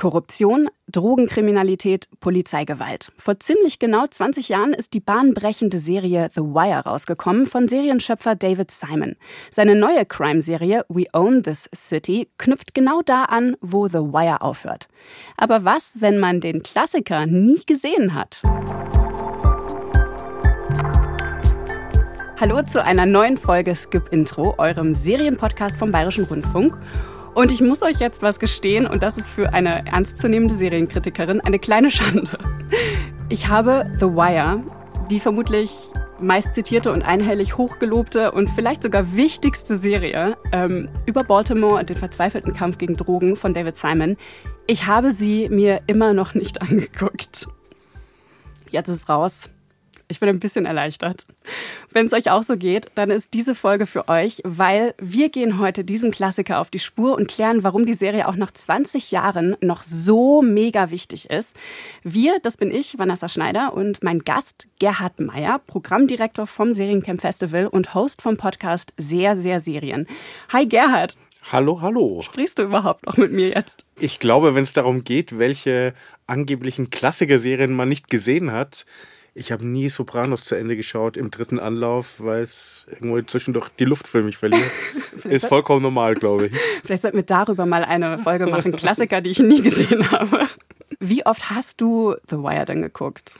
Korruption, 0.00 0.70
Drogenkriminalität, 0.90 2.08
Polizeigewalt. 2.20 3.12
Vor 3.18 3.38
ziemlich 3.38 3.78
genau 3.78 4.06
20 4.06 4.48
Jahren 4.48 4.72
ist 4.72 4.94
die 4.94 5.00
bahnbrechende 5.00 5.78
Serie 5.78 6.30
The 6.34 6.40
Wire 6.40 6.84
rausgekommen 6.86 7.44
von 7.44 7.68
Serienschöpfer 7.68 8.34
David 8.34 8.70
Simon. 8.70 9.16
Seine 9.50 9.74
neue 9.74 10.06
Crime-Serie 10.06 10.86
We 10.88 11.04
Own 11.12 11.42
This 11.42 11.68
City 11.74 12.30
knüpft 12.38 12.72
genau 12.72 13.02
da 13.02 13.24
an, 13.24 13.56
wo 13.60 13.88
The 13.88 13.98
Wire 13.98 14.40
aufhört. 14.40 14.88
Aber 15.36 15.66
was, 15.66 16.00
wenn 16.00 16.18
man 16.18 16.40
den 16.40 16.62
Klassiker 16.62 17.26
nie 17.26 17.60
gesehen 17.66 18.14
hat? 18.14 18.40
Hallo 22.40 22.62
zu 22.62 22.82
einer 22.82 23.04
neuen 23.04 23.36
Folge 23.36 23.76
Skip 23.76 24.10
Intro, 24.12 24.54
eurem 24.56 24.94
Serienpodcast 24.94 25.78
vom 25.78 25.92
Bayerischen 25.92 26.24
Rundfunk. 26.24 26.78
Und 27.34 27.52
ich 27.52 27.60
muss 27.60 27.82
euch 27.82 27.98
jetzt 27.98 28.22
was 28.22 28.40
gestehen, 28.40 28.86
und 28.86 29.02
das 29.02 29.16
ist 29.16 29.30
für 29.30 29.52
eine 29.52 29.86
ernstzunehmende 29.86 30.54
Serienkritikerin 30.54 31.40
eine 31.40 31.58
kleine 31.58 31.90
Schande. 31.90 32.38
Ich 33.28 33.48
habe 33.48 33.86
The 33.98 34.06
Wire, 34.06 34.62
die 35.10 35.20
vermutlich 35.20 35.70
meist 36.20 36.54
zitierte 36.54 36.92
und 36.92 37.02
einhellig 37.02 37.56
hochgelobte 37.56 38.32
und 38.32 38.50
vielleicht 38.50 38.82
sogar 38.82 39.14
wichtigste 39.16 39.78
Serie 39.78 40.36
ähm, 40.52 40.88
über 41.06 41.24
Baltimore 41.24 41.78
und 41.78 41.88
den 41.88 41.96
verzweifelten 41.96 42.52
Kampf 42.52 42.78
gegen 42.78 42.94
Drogen 42.94 43.36
von 43.36 43.54
David 43.54 43.76
Simon. 43.76 44.16
Ich 44.66 44.86
habe 44.86 45.12
sie 45.12 45.48
mir 45.48 45.80
immer 45.86 46.12
noch 46.12 46.34
nicht 46.34 46.60
angeguckt. 46.62 47.46
Jetzt 48.70 48.88
ist 48.88 48.96
es 48.96 49.08
raus. 49.08 49.50
Ich 50.10 50.18
bin 50.18 50.28
ein 50.28 50.40
bisschen 50.40 50.66
erleichtert. 50.66 51.24
Wenn 51.92 52.06
es 52.06 52.12
euch 52.12 52.32
auch 52.32 52.42
so 52.42 52.56
geht, 52.56 52.90
dann 52.96 53.10
ist 53.10 53.32
diese 53.32 53.54
Folge 53.54 53.86
für 53.86 54.08
euch, 54.08 54.40
weil 54.42 54.92
wir 55.00 55.28
gehen 55.28 55.60
heute 55.60 55.84
diesem 55.84 56.10
Klassiker 56.10 56.58
auf 56.58 56.68
die 56.68 56.80
Spur 56.80 57.14
und 57.14 57.28
klären, 57.28 57.62
warum 57.62 57.86
die 57.86 57.94
Serie 57.94 58.26
auch 58.26 58.34
nach 58.34 58.50
20 58.50 59.12
Jahren 59.12 59.56
noch 59.60 59.84
so 59.84 60.42
mega 60.42 60.90
wichtig 60.90 61.30
ist. 61.30 61.54
Wir, 62.02 62.40
das 62.42 62.56
bin 62.56 62.72
ich, 62.72 62.98
Vanessa 62.98 63.28
Schneider 63.28 63.72
und 63.72 64.02
mein 64.02 64.24
Gast 64.24 64.66
Gerhard 64.80 65.20
Meyer, 65.20 65.60
Programmdirektor 65.64 66.48
vom 66.48 66.74
Seriencamp 66.74 67.20
Festival 67.20 67.68
und 67.68 67.94
Host 67.94 68.20
vom 68.20 68.36
Podcast 68.36 68.92
Sehr, 68.96 69.36
sehr 69.36 69.60
Serien. 69.60 70.08
Hi 70.52 70.66
Gerhard. 70.66 71.16
Hallo, 71.52 71.80
hallo. 71.82 72.22
Sprichst 72.22 72.58
du 72.58 72.64
überhaupt 72.64 73.06
noch 73.06 73.16
mit 73.16 73.30
mir 73.30 73.50
jetzt? 73.50 73.86
Ich 74.00 74.18
glaube, 74.18 74.56
wenn 74.56 74.64
es 74.64 74.72
darum 74.72 75.04
geht, 75.04 75.38
welche 75.38 75.94
angeblichen 76.26 76.90
Klassiker-Serien 76.90 77.72
man 77.72 77.88
nicht 77.88 78.10
gesehen 78.10 78.50
hat, 78.50 78.86
ich 79.40 79.50
habe 79.50 79.66
nie 79.66 79.88
Sopranos 79.88 80.44
zu 80.44 80.54
Ende 80.54 80.76
geschaut 80.76 81.16
im 81.16 81.30
dritten 81.30 81.58
Anlauf, 81.58 82.16
weil 82.18 82.42
es 82.42 82.86
irgendwo 82.90 83.20
zwischendurch 83.22 83.70
die 83.78 83.86
Luft 83.86 84.06
für 84.06 84.22
mich 84.22 84.36
verliert. 84.36 84.70
Ist 85.24 85.46
vollkommen 85.46 85.82
normal, 85.82 86.14
glaube 86.14 86.48
ich. 86.48 86.52
Vielleicht 86.84 87.02
sollten 87.02 87.16
wir 87.16 87.24
darüber 87.24 87.64
mal 87.64 87.82
eine 87.82 88.18
Folge 88.18 88.46
machen. 88.46 88.76
Klassiker, 88.76 89.22
die 89.22 89.30
ich 89.30 89.38
nie 89.38 89.62
gesehen 89.62 90.10
habe. 90.10 90.46
Wie 91.00 91.24
oft 91.24 91.48
hast 91.48 91.80
du 91.80 92.14
The 92.28 92.36
Wire 92.36 92.66
denn 92.66 92.82
geguckt? 92.82 93.34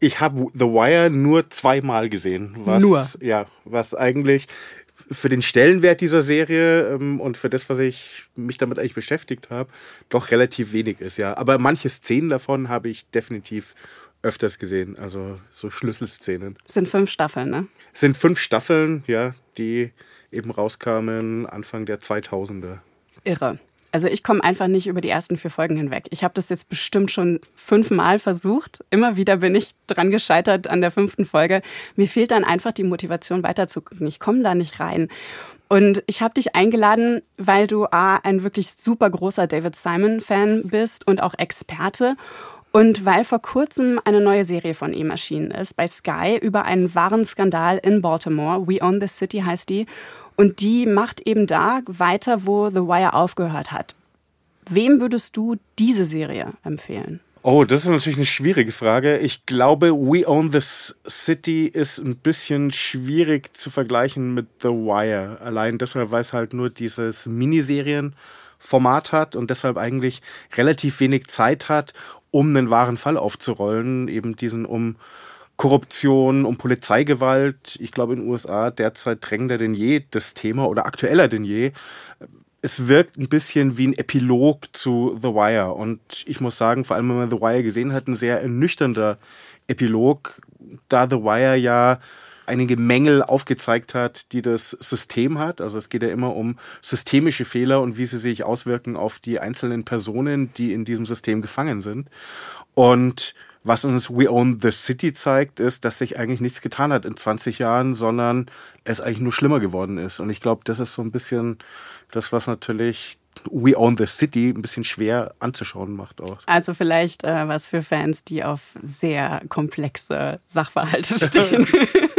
Ich 0.00 0.20
habe 0.20 0.46
The 0.54 0.64
Wire 0.64 1.10
nur 1.10 1.48
zweimal 1.50 2.08
gesehen. 2.08 2.56
Was, 2.64 2.82
nur? 2.82 3.06
Ja, 3.20 3.44
was 3.64 3.94
eigentlich 3.94 4.46
für 5.10 5.28
den 5.28 5.42
Stellenwert 5.42 6.00
dieser 6.00 6.22
Serie 6.22 6.94
ähm, 6.94 7.20
und 7.20 7.36
für 7.36 7.50
das, 7.50 7.68
was 7.68 7.78
ich 7.78 8.24
mich 8.34 8.56
damit 8.56 8.78
eigentlich 8.78 8.94
beschäftigt 8.94 9.50
habe, 9.50 9.68
doch 10.08 10.30
relativ 10.30 10.72
wenig 10.72 11.00
ist, 11.00 11.18
ja. 11.18 11.36
Aber 11.36 11.58
manche 11.58 11.90
Szenen 11.90 12.30
davon 12.30 12.70
habe 12.70 12.88
ich 12.88 13.10
definitiv 13.10 13.74
öfters 14.22 14.58
gesehen, 14.58 14.96
also 14.98 15.38
so 15.50 15.70
Schlüsselszenen. 15.70 16.56
Es 16.66 16.74
sind 16.74 16.88
fünf 16.88 17.10
Staffeln, 17.10 17.50
ne? 17.50 17.66
Es 17.92 18.00
sind 18.00 18.16
fünf 18.16 18.38
Staffeln, 18.38 19.02
ja, 19.06 19.32
die 19.58 19.90
eben 20.30 20.50
rauskamen 20.50 21.46
Anfang 21.46 21.86
der 21.86 22.00
2000er. 22.00 22.78
Irre. 23.24 23.58
Also 23.94 24.06
ich 24.06 24.22
komme 24.22 24.42
einfach 24.42 24.68
nicht 24.68 24.86
über 24.86 25.02
die 25.02 25.10
ersten 25.10 25.36
vier 25.36 25.50
Folgen 25.50 25.76
hinweg. 25.76 26.06
Ich 26.10 26.24
habe 26.24 26.32
das 26.32 26.48
jetzt 26.48 26.70
bestimmt 26.70 27.10
schon 27.10 27.40
fünfmal 27.54 28.18
versucht. 28.18 28.82
Immer 28.88 29.16
wieder 29.16 29.36
bin 29.36 29.54
ich 29.54 29.74
dran 29.86 30.10
gescheitert 30.10 30.66
an 30.66 30.80
der 30.80 30.90
fünften 30.90 31.26
Folge. 31.26 31.60
Mir 31.94 32.08
fehlt 32.08 32.30
dann 32.30 32.44
einfach 32.44 32.72
die 32.72 32.84
Motivation 32.84 33.42
weiterzugucken. 33.42 34.06
Ich 34.06 34.18
komme 34.18 34.42
da 34.42 34.54
nicht 34.54 34.80
rein. 34.80 35.08
Und 35.68 36.02
ich 36.06 36.22
habe 36.22 36.34
dich 36.34 36.54
eingeladen, 36.54 37.20
weil 37.36 37.66
du 37.66 37.84
A, 37.84 38.16
ein 38.16 38.42
wirklich 38.42 38.72
super 38.72 39.10
großer 39.10 39.46
David 39.46 39.76
Simon-Fan 39.76 40.68
bist 40.68 41.06
und 41.06 41.22
auch 41.22 41.34
Experte. 41.36 42.16
Und 42.72 43.04
weil 43.04 43.24
vor 43.24 43.40
kurzem 43.40 44.00
eine 44.04 44.20
neue 44.20 44.44
Serie 44.44 44.74
von 44.74 44.94
ihm 44.94 45.10
erschienen 45.10 45.50
ist, 45.50 45.74
bei 45.74 45.86
Sky, 45.86 46.38
über 46.40 46.64
einen 46.64 46.94
wahren 46.94 47.24
Skandal 47.24 47.78
in 47.78 48.00
Baltimore. 48.00 48.66
We 48.66 48.82
Own 48.82 49.00
the 49.00 49.06
City 49.06 49.40
heißt 49.40 49.68
die. 49.68 49.86
Und 50.36 50.62
die 50.62 50.86
macht 50.86 51.20
eben 51.20 51.46
da 51.46 51.80
weiter, 51.86 52.46
wo 52.46 52.70
The 52.70 52.76
Wire 52.76 53.12
aufgehört 53.12 53.72
hat. 53.72 53.94
Wem 54.70 55.00
würdest 55.00 55.36
du 55.36 55.56
diese 55.78 56.06
Serie 56.06 56.54
empfehlen? 56.64 57.20
Oh, 57.44 57.64
das 57.64 57.82
ist 57.82 57.90
natürlich 57.90 58.18
eine 58.18 58.24
schwierige 58.24 58.70
Frage. 58.70 59.18
Ich 59.18 59.46
glaube, 59.46 59.90
We 59.90 60.26
Own 60.28 60.52
the 60.52 60.60
City 60.60 61.66
ist 61.66 61.98
ein 61.98 62.16
bisschen 62.16 62.70
schwierig 62.70 63.52
zu 63.52 63.68
vergleichen 63.68 64.32
mit 64.32 64.46
The 64.62 64.68
Wire. 64.68 65.38
Allein 65.40 65.76
deshalb, 65.76 66.12
weil 66.12 66.20
es 66.20 66.32
halt 66.32 66.54
nur 66.54 66.70
dieses 66.70 67.26
Miniserien-Format 67.26 69.10
hat 69.10 69.34
und 69.34 69.50
deshalb 69.50 69.76
eigentlich 69.76 70.22
relativ 70.56 71.00
wenig 71.00 71.26
Zeit 71.26 71.68
hat, 71.68 71.94
um 72.32 72.48
einen 72.48 72.70
wahren 72.70 72.96
Fall 72.96 73.16
aufzurollen, 73.16 74.08
eben 74.08 74.34
diesen 74.34 74.64
um 74.66 74.96
Korruption, 75.56 76.44
um 76.44 76.56
Polizeigewalt. 76.56 77.78
Ich 77.80 77.92
glaube, 77.92 78.14
in 78.14 78.20
den 78.20 78.28
USA 78.28 78.70
derzeit 78.70 79.18
drängender 79.20 79.58
denn 79.58 79.74
je 79.74 80.02
das 80.10 80.34
Thema 80.34 80.66
oder 80.66 80.86
aktueller 80.86 81.28
denn 81.28 81.44
je. 81.44 81.70
Es 82.62 82.88
wirkt 82.88 83.18
ein 83.18 83.28
bisschen 83.28 83.76
wie 83.76 83.88
ein 83.88 83.92
Epilog 83.92 84.66
zu 84.72 85.16
The 85.20 85.28
Wire. 85.28 85.72
Und 85.74 86.00
ich 86.26 86.40
muss 86.40 86.56
sagen, 86.56 86.84
vor 86.84 86.96
allem 86.96 87.10
wenn 87.10 87.18
man 87.18 87.30
The 87.30 87.40
Wire 87.40 87.62
gesehen 87.62 87.92
hat, 87.92 88.08
ein 88.08 88.16
sehr 88.16 88.40
ernüchternder 88.40 89.18
Epilog, 89.68 90.40
da 90.88 91.08
The 91.08 91.16
Wire 91.16 91.56
ja 91.56 91.98
einige 92.46 92.76
Mängel 92.76 93.22
aufgezeigt 93.22 93.94
hat, 93.94 94.32
die 94.32 94.42
das 94.42 94.70
System 94.70 95.38
hat. 95.38 95.60
Also 95.60 95.78
es 95.78 95.88
geht 95.88 96.02
ja 96.02 96.08
immer 96.08 96.34
um 96.34 96.58
systemische 96.80 97.44
Fehler 97.44 97.80
und 97.80 97.98
wie 97.98 98.06
sie 98.06 98.18
sich 98.18 98.44
auswirken 98.44 98.96
auf 98.96 99.18
die 99.18 99.40
einzelnen 99.40 99.84
Personen, 99.84 100.52
die 100.54 100.72
in 100.72 100.84
diesem 100.84 101.06
System 101.06 101.42
gefangen 101.42 101.80
sind. 101.80 102.08
Und 102.74 103.34
was 103.64 103.84
uns 103.84 104.10
We 104.10 104.30
Own 104.30 104.58
the 104.60 104.72
City 104.72 105.12
zeigt, 105.12 105.60
ist, 105.60 105.84
dass 105.84 105.98
sich 105.98 106.18
eigentlich 106.18 106.40
nichts 106.40 106.62
getan 106.62 106.92
hat 106.92 107.04
in 107.04 107.16
20 107.16 107.60
Jahren, 107.60 107.94
sondern 107.94 108.50
es 108.84 109.00
eigentlich 109.00 109.20
nur 109.20 109.32
schlimmer 109.32 109.60
geworden 109.60 109.98
ist. 109.98 110.18
Und 110.18 110.30
ich 110.30 110.40
glaube, 110.40 110.62
das 110.64 110.80
ist 110.80 110.94
so 110.94 111.02
ein 111.02 111.12
bisschen 111.12 111.58
das, 112.10 112.32
was 112.32 112.48
natürlich 112.48 113.18
We 113.50 113.78
Own 113.78 113.96
the 113.96 114.06
City 114.06 114.50
ein 114.50 114.62
bisschen 114.62 114.84
schwer 114.84 115.34
anzuschauen 115.38 115.94
macht 115.94 116.20
auch. 116.20 116.38
Also 116.46 116.74
vielleicht 116.74 117.24
äh, 117.24 117.48
was 117.48 117.68
für 117.68 117.82
Fans, 117.82 118.24
die 118.24 118.44
auf 118.44 118.60
sehr 118.82 119.42
komplexe 119.48 120.40
Sachverhalte 120.46 121.18
stehen. 121.18 121.66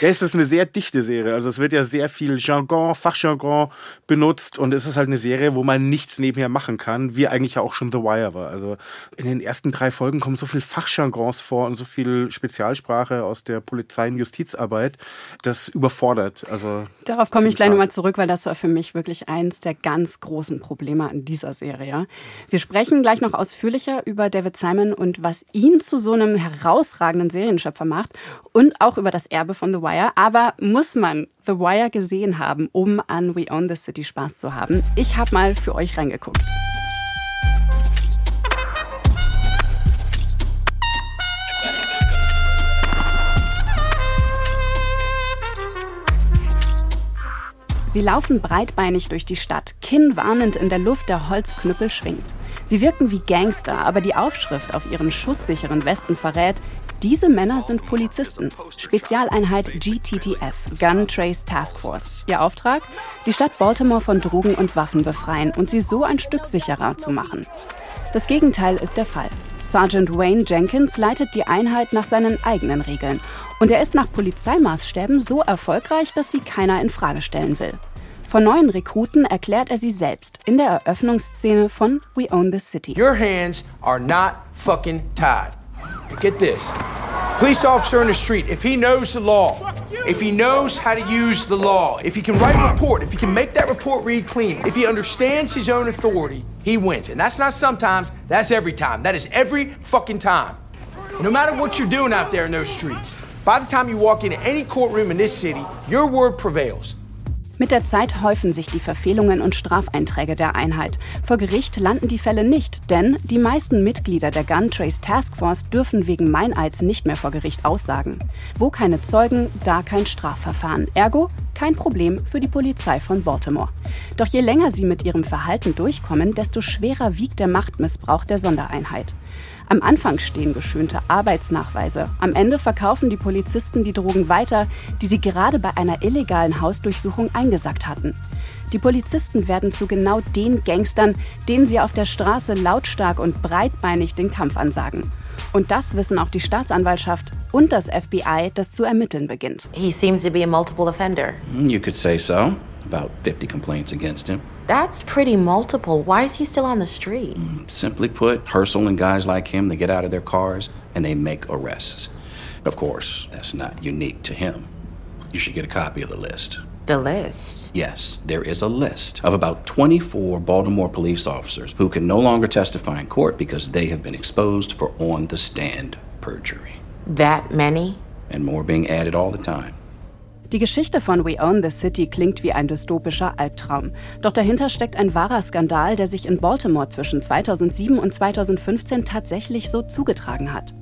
Ja, 0.00 0.08
es 0.08 0.22
ist 0.22 0.34
eine 0.34 0.44
sehr 0.44 0.66
dichte 0.66 1.02
Serie. 1.02 1.34
Also 1.34 1.48
es 1.48 1.58
wird 1.58 1.72
ja 1.72 1.84
sehr 1.84 2.08
viel 2.08 2.36
Jargon, 2.38 2.94
Fachjargon 2.94 3.68
benutzt 4.06 4.58
und 4.58 4.74
es 4.74 4.86
ist 4.86 4.96
halt 4.96 5.06
eine 5.06 5.18
Serie, 5.18 5.54
wo 5.54 5.62
man 5.62 5.88
nichts 5.88 6.18
nebenher 6.18 6.48
machen 6.48 6.76
kann, 6.76 7.16
wie 7.16 7.28
eigentlich 7.28 7.54
ja 7.54 7.62
auch 7.62 7.74
schon 7.74 7.90
The 7.90 7.98
Wire 7.98 8.34
war. 8.34 8.50
Also 8.50 8.76
in 9.16 9.26
den 9.26 9.40
ersten 9.40 9.72
drei 9.72 9.90
Folgen 9.90 10.20
kommen 10.20 10.36
so 10.36 10.46
viel 10.46 10.60
Fachjargons 10.60 11.40
vor 11.40 11.66
und 11.66 11.74
so 11.74 11.84
viel 11.84 12.30
Spezialsprache 12.30 13.24
aus 13.24 13.44
der 13.44 13.60
Polizei- 13.60 14.08
und 14.08 14.18
Justizarbeit, 14.18 14.98
das 15.42 15.68
überfordert. 15.68 16.44
Also 16.50 16.84
Darauf 17.04 17.30
komme 17.30 17.48
ich 17.48 17.56
gleich 17.56 17.70
nochmal 17.70 17.90
zurück, 17.90 18.18
weil 18.18 18.26
das 18.26 18.46
war 18.46 18.54
für 18.54 18.68
mich 18.68 18.94
wirklich 18.94 19.28
eins 19.28 19.60
der 19.60 19.74
ganz 19.74 20.20
großen 20.20 20.60
Probleme 20.60 21.08
an 21.08 21.24
dieser 21.24 21.54
Serie. 21.54 22.06
Wir 22.48 22.58
sprechen 22.58 23.02
gleich 23.02 23.20
noch 23.20 23.32
ausführlicher 23.32 24.06
über 24.06 24.28
David 24.30 24.56
Simon 24.56 24.92
und 24.92 25.22
was 25.22 25.46
ihn 25.52 25.80
zu 25.80 25.98
so 25.98 26.12
einem 26.12 26.36
herausragenden 26.36 27.30
Serienschöpfer 27.30 27.84
macht 27.84 28.10
und 28.52 28.80
auch 28.80 28.98
über 28.98 29.10
das 29.10 29.26
Erbe 29.26 29.54
von 29.54 29.72
The 29.72 29.80
Wire 29.80 29.85
Wire. 29.86 30.10
Aber 30.16 30.54
muss 30.60 30.94
man 30.96 31.28
The 31.46 31.58
Wire 31.60 31.90
gesehen 31.90 32.38
haben, 32.38 32.68
um 32.72 33.00
an 33.06 33.36
We 33.36 33.46
Own 33.50 33.68
the 33.68 33.76
City 33.76 34.02
Spaß 34.02 34.38
zu 34.38 34.54
haben? 34.54 34.82
Ich 34.96 35.16
habe 35.16 35.32
mal 35.32 35.54
für 35.54 35.74
euch 35.74 35.96
reingeguckt. 35.96 36.42
Sie 47.88 48.02
laufen 48.02 48.42
breitbeinig 48.42 49.08
durch 49.08 49.24
die 49.24 49.36
Stadt, 49.36 49.76
kinnwarnend 49.80 50.54
in 50.54 50.68
der 50.68 50.78
Luft, 50.78 51.08
der 51.08 51.30
Holzknüppel 51.30 51.88
schwingt. 51.88 52.34
Sie 52.66 52.82
wirken 52.82 53.10
wie 53.10 53.20
Gangster, 53.20 53.78
aber 53.78 54.00
die 54.02 54.14
Aufschrift 54.14 54.74
auf 54.74 54.90
ihren 54.90 55.10
schusssicheren 55.10 55.84
Westen 55.86 56.14
verrät, 56.14 56.56
diese 57.06 57.28
Männer 57.28 57.62
sind 57.62 57.86
Polizisten, 57.86 58.48
Spezialeinheit 58.76 59.70
GTTF, 59.78 60.56
Gun 60.76 61.06
Trace 61.06 61.44
Task 61.44 61.78
Force. 61.78 62.12
Ihr 62.26 62.42
Auftrag? 62.42 62.82
Die 63.26 63.32
Stadt 63.32 63.56
Baltimore 63.58 64.00
von 64.00 64.20
Drogen 64.20 64.56
und 64.56 64.74
Waffen 64.74 65.04
befreien 65.04 65.52
und 65.56 65.70
sie 65.70 65.80
so 65.80 66.02
ein 66.02 66.18
Stück 66.18 66.44
sicherer 66.44 66.98
zu 66.98 67.10
machen. 67.10 67.46
Das 68.12 68.26
Gegenteil 68.26 68.74
ist 68.78 68.96
der 68.96 69.04
Fall. 69.04 69.30
Sergeant 69.60 70.18
Wayne 70.18 70.42
Jenkins 70.44 70.96
leitet 70.96 71.32
die 71.36 71.46
Einheit 71.46 71.92
nach 71.92 72.02
seinen 72.02 72.42
eigenen 72.42 72.80
Regeln 72.80 73.20
und 73.60 73.70
er 73.70 73.80
ist 73.82 73.94
nach 73.94 74.10
Polizeimaßstäben 74.10 75.20
so 75.20 75.42
erfolgreich, 75.42 76.12
dass 76.12 76.32
sie 76.32 76.40
keiner 76.40 76.80
in 76.80 76.90
Frage 76.90 77.22
stellen 77.22 77.60
will. 77.60 77.74
Von 78.26 78.42
neuen 78.42 78.68
Rekruten 78.68 79.26
erklärt 79.26 79.70
er 79.70 79.78
sie 79.78 79.92
selbst 79.92 80.40
in 80.44 80.58
der 80.58 80.70
Eröffnungsszene 80.70 81.68
von 81.68 82.00
We 82.16 82.26
Own 82.32 82.50
the 82.50 82.58
City. 82.58 83.00
Your 83.00 83.16
hands 83.16 83.64
are 83.80 84.00
not 84.00 84.32
fucking 84.54 85.02
tied. 85.14 85.52
Get 86.20 86.38
this. 86.38 86.70
Police 87.38 87.64
officer 87.64 88.00
in 88.00 88.08
the 88.08 88.14
street, 88.14 88.48
if 88.48 88.62
he 88.62 88.76
knows 88.76 89.12
the 89.12 89.20
law, 89.20 89.74
if 90.06 90.20
he 90.20 90.30
knows 90.30 90.78
how 90.78 90.94
to 90.94 91.06
use 91.06 91.46
the 91.46 91.56
law, 91.56 91.98
if 92.02 92.14
he 92.14 92.22
can 92.22 92.38
write 92.38 92.56
a 92.56 92.72
report, 92.72 93.02
if 93.02 93.10
he 93.10 93.18
can 93.18 93.34
make 93.34 93.52
that 93.52 93.68
report 93.68 94.04
read 94.04 94.26
clean, 94.26 94.66
if 94.66 94.74
he 94.74 94.86
understands 94.86 95.52
his 95.52 95.68
own 95.68 95.88
authority, 95.88 96.44
he 96.62 96.78
wins. 96.78 97.10
And 97.10 97.20
that's 97.20 97.38
not 97.38 97.52
sometimes, 97.52 98.10
that's 98.28 98.50
every 98.50 98.72
time. 98.72 99.02
That 99.02 99.14
is 99.14 99.28
every 99.32 99.74
fucking 99.84 100.18
time. 100.18 100.56
No 101.20 101.30
matter 101.30 101.54
what 101.54 101.78
you're 101.78 101.88
doing 101.88 102.12
out 102.12 102.32
there 102.32 102.46
in 102.46 102.52
those 102.52 102.70
streets, 102.70 103.16
by 103.44 103.58
the 103.58 103.66
time 103.66 103.88
you 103.88 103.98
walk 103.98 104.24
into 104.24 104.40
any 104.40 104.64
courtroom 104.64 105.10
in 105.10 105.18
this 105.18 105.36
city, 105.36 105.62
your 105.88 106.06
word 106.06 106.38
prevails. 106.38 106.96
Mit 107.58 107.70
der 107.70 107.84
Zeit 107.84 108.20
häufen 108.22 108.52
sich 108.52 108.66
die 108.66 108.80
Verfehlungen 108.80 109.40
und 109.40 109.54
Strafeinträge 109.54 110.36
der 110.36 110.54
Einheit. 110.54 110.98
Vor 111.22 111.38
Gericht 111.38 111.78
landen 111.78 112.06
die 112.06 112.18
Fälle 112.18 112.44
nicht, 112.44 112.90
denn 112.90 113.16
die 113.24 113.38
meisten 113.38 113.82
Mitglieder 113.82 114.30
der 114.30 114.44
Gun 114.44 114.70
Trace 114.70 115.00
Task 115.00 115.36
Force 115.36 115.70
dürfen 115.70 116.06
wegen 116.06 116.30
Meineids 116.30 116.82
nicht 116.82 117.06
mehr 117.06 117.16
vor 117.16 117.30
Gericht 117.30 117.64
aussagen. 117.64 118.18
Wo 118.58 118.68
keine 118.68 119.00
Zeugen, 119.00 119.48
da 119.64 119.82
kein 119.82 120.04
Strafverfahren. 120.04 120.86
Ergo 120.94 121.28
kein 121.56 121.74
Problem 121.74 122.20
für 122.26 122.38
die 122.38 122.48
Polizei 122.48 123.00
von 123.00 123.22
Baltimore. 123.22 123.70
Doch 124.18 124.26
je 124.26 124.42
länger 124.42 124.70
sie 124.70 124.84
mit 124.84 125.04
ihrem 125.04 125.24
Verhalten 125.24 125.74
durchkommen, 125.74 126.34
desto 126.34 126.60
schwerer 126.60 127.16
wiegt 127.16 127.38
der 127.38 127.48
Machtmissbrauch 127.48 128.24
der 128.24 128.36
Sondereinheit. 128.36 129.14
Am 129.68 129.80
Anfang 129.80 130.18
stehen 130.18 130.52
geschönte 130.52 130.98
Arbeitsnachweise. 131.08 132.10
Am 132.20 132.34
Ende 132.34 132.58
verkaufen 132.58 133.08
die 133.08 133.16
Polizisten 133.16 133.82
die 133.82 133.94
Drogen 133.94 134.28
weiter, 134.28 134.68
die 135.00 135.06
sie 135.06 135.20
gerade 135.20 135.58
bei 135.58 135.76
einer 135.76 136.02
illegalen 136.02 136.60
Hausdurchsuchung 136.60 137.34
eingesackt 137.34 137.86
hatten. 137.86 138.12
Die 138.72 138.78
Polizisten 138.78 139.48
werden 139.48 139.72
zu 139.72 139.86
genau 139.86 140.20
den 140.20 140.62
Gangstern, 140.62 141.14
denen 141.48 141.66
sie 141.66 141.80
auf 141.80 141.92
der 141.92 142.04
Straße 142.04 142.52
lautstark 142.52 143.18
und 143.18 143.40
breitbeinig 143.40 144.14
den 144.14 144.30
Kampf 144.30 144.58
ansagen. 144.58 145.10
Und 145.52 145.70
das 145.70 145.94
wissen 145.94 146.18
auch 146.18 146.28
die 146.28 146.40
Staatsanwaltschaft 146.40 147.30
und 147.52 147.72
das 147.72 147.86
FBI, 147.86 148.50
das 148.54 148.70
zu 148.70 148.84
ermitteln 148.84 149.26
beginnt. 149.26 149.68
He 149.72 149.90
seems 149.90 150.22
to 150.22 150.30
be 150.30 150.42
a 150.42 150.46
multiple 150.46 150.88
offender. 150.88 151.34
You 151.52 151.80
could 151.80 151.96
say 151.96 152.18
so. 152.18 152.54
About 152.90 153.10
50 153.24 153.46
complaints 153.48 153.92
against 153.92 154.28
him. 154.28 154.40
That's 154.66 155.02
pretty 155.02 155.36
multiple. 155.36 156.02
Why 156.04 156.24
is 156.24 156.34
he 156.34 156.44
still 156.44 156.64
on 156.64 156.78
the 156.78 156.86
street? 156.86 157.36
Simply 157.66 158.08
put, 158.08 158.46
Herschel 158.46 158.88
and 158.88 158.98
guys 158.98 159.26
like 159.26 159.48
him, 159.48 159.68
they 159.68 159.76
get 159.76 159.90
out 159.90 160.04
of 160.04 160.10
their 160.10 160.20
cars 160.20 160.70
and 160.94 161.04
they 161.04 161.14
make 161.14 161.48
arrests. 161.48 162.08
Of 162.64 162.76
course, 162.76 163.28
that's 163.30 163.54
not 163.54 163.82
unique 163.82 164.22
to 164.24 164.34
him. 164.34 164.66
You 165.32 165.40
should 165.40 165.54
get 165.54 165.64
a 165.64 165.68
copy 165.68 166.02
of 166.02 166.08
the 166.08 166.16
list. 166.16 166.58
The 166.86 166.98
list. 166.98 167.72
Yes, 167.74 168.18
there 168.26 168.42
is 168.42 168.62
a 168.62 168.68
list 168.68 169.20
of 169.24 169.34
about 169.34 169.66
24 169.66 170.38
Baltimore 170.38 170.88
police 170.88 171.26
officers 171.26 171.74
who 171.76 171.88
can 171.88 172.06
no 172.06 172.20
longer 172.20 172.46
testify 172.46 173.00
in 173.00 173.08
court 173.08 173.36
because 173.36 173.70
they 173.70 173.86
have 173.86 174.04
been 174.04 174.14
exposed 174.14 174.74
for 174.74 174.92
on 175.00 175.26
the 175.26 175.36
stand 175.36 175.98
perjury. 176.20 176.74
That 177.08 177.50
many? 177.50 177.96
And 178.30 178.44
more 178.44 178.62
being 178.62 178.88
added 178.88 179.16
all 179.16 179.32
the 179.32 179.42
time. 179.42 179.74
Die 180.52 180.60
Geschichte 180.60 181.00
von 181.00 181.24
We 181.24 181.40
Own 181.40 181.60
the 181.60 181.72
City 181.72 182.06
klingt 182.06 182.44
wie 182.44 182.52
ein 182.52 182.68
dystopischer 182.68 183.34
Albtraum. 183.36 183.90
Doch 184.22 184.32
dahinter 184.32 184.68
steckt 184.68 184.94
ein 184.94 185.12
wahrer 185.12 185.42
Skandal, 185.42 185.96
der 185.96 186.06
sich 186.06 186.24
in 186.24 186.38
Baltimore 186.38 186.88
zwischen 186.88 187.20
2007 187.20 187.98
und 187.98 188.14
2015 188.14 189.04
tatsächlich 189.04 189.70
so 189.70 189.82
zugetragen 189.82 190.52
hat. 190.52 190.72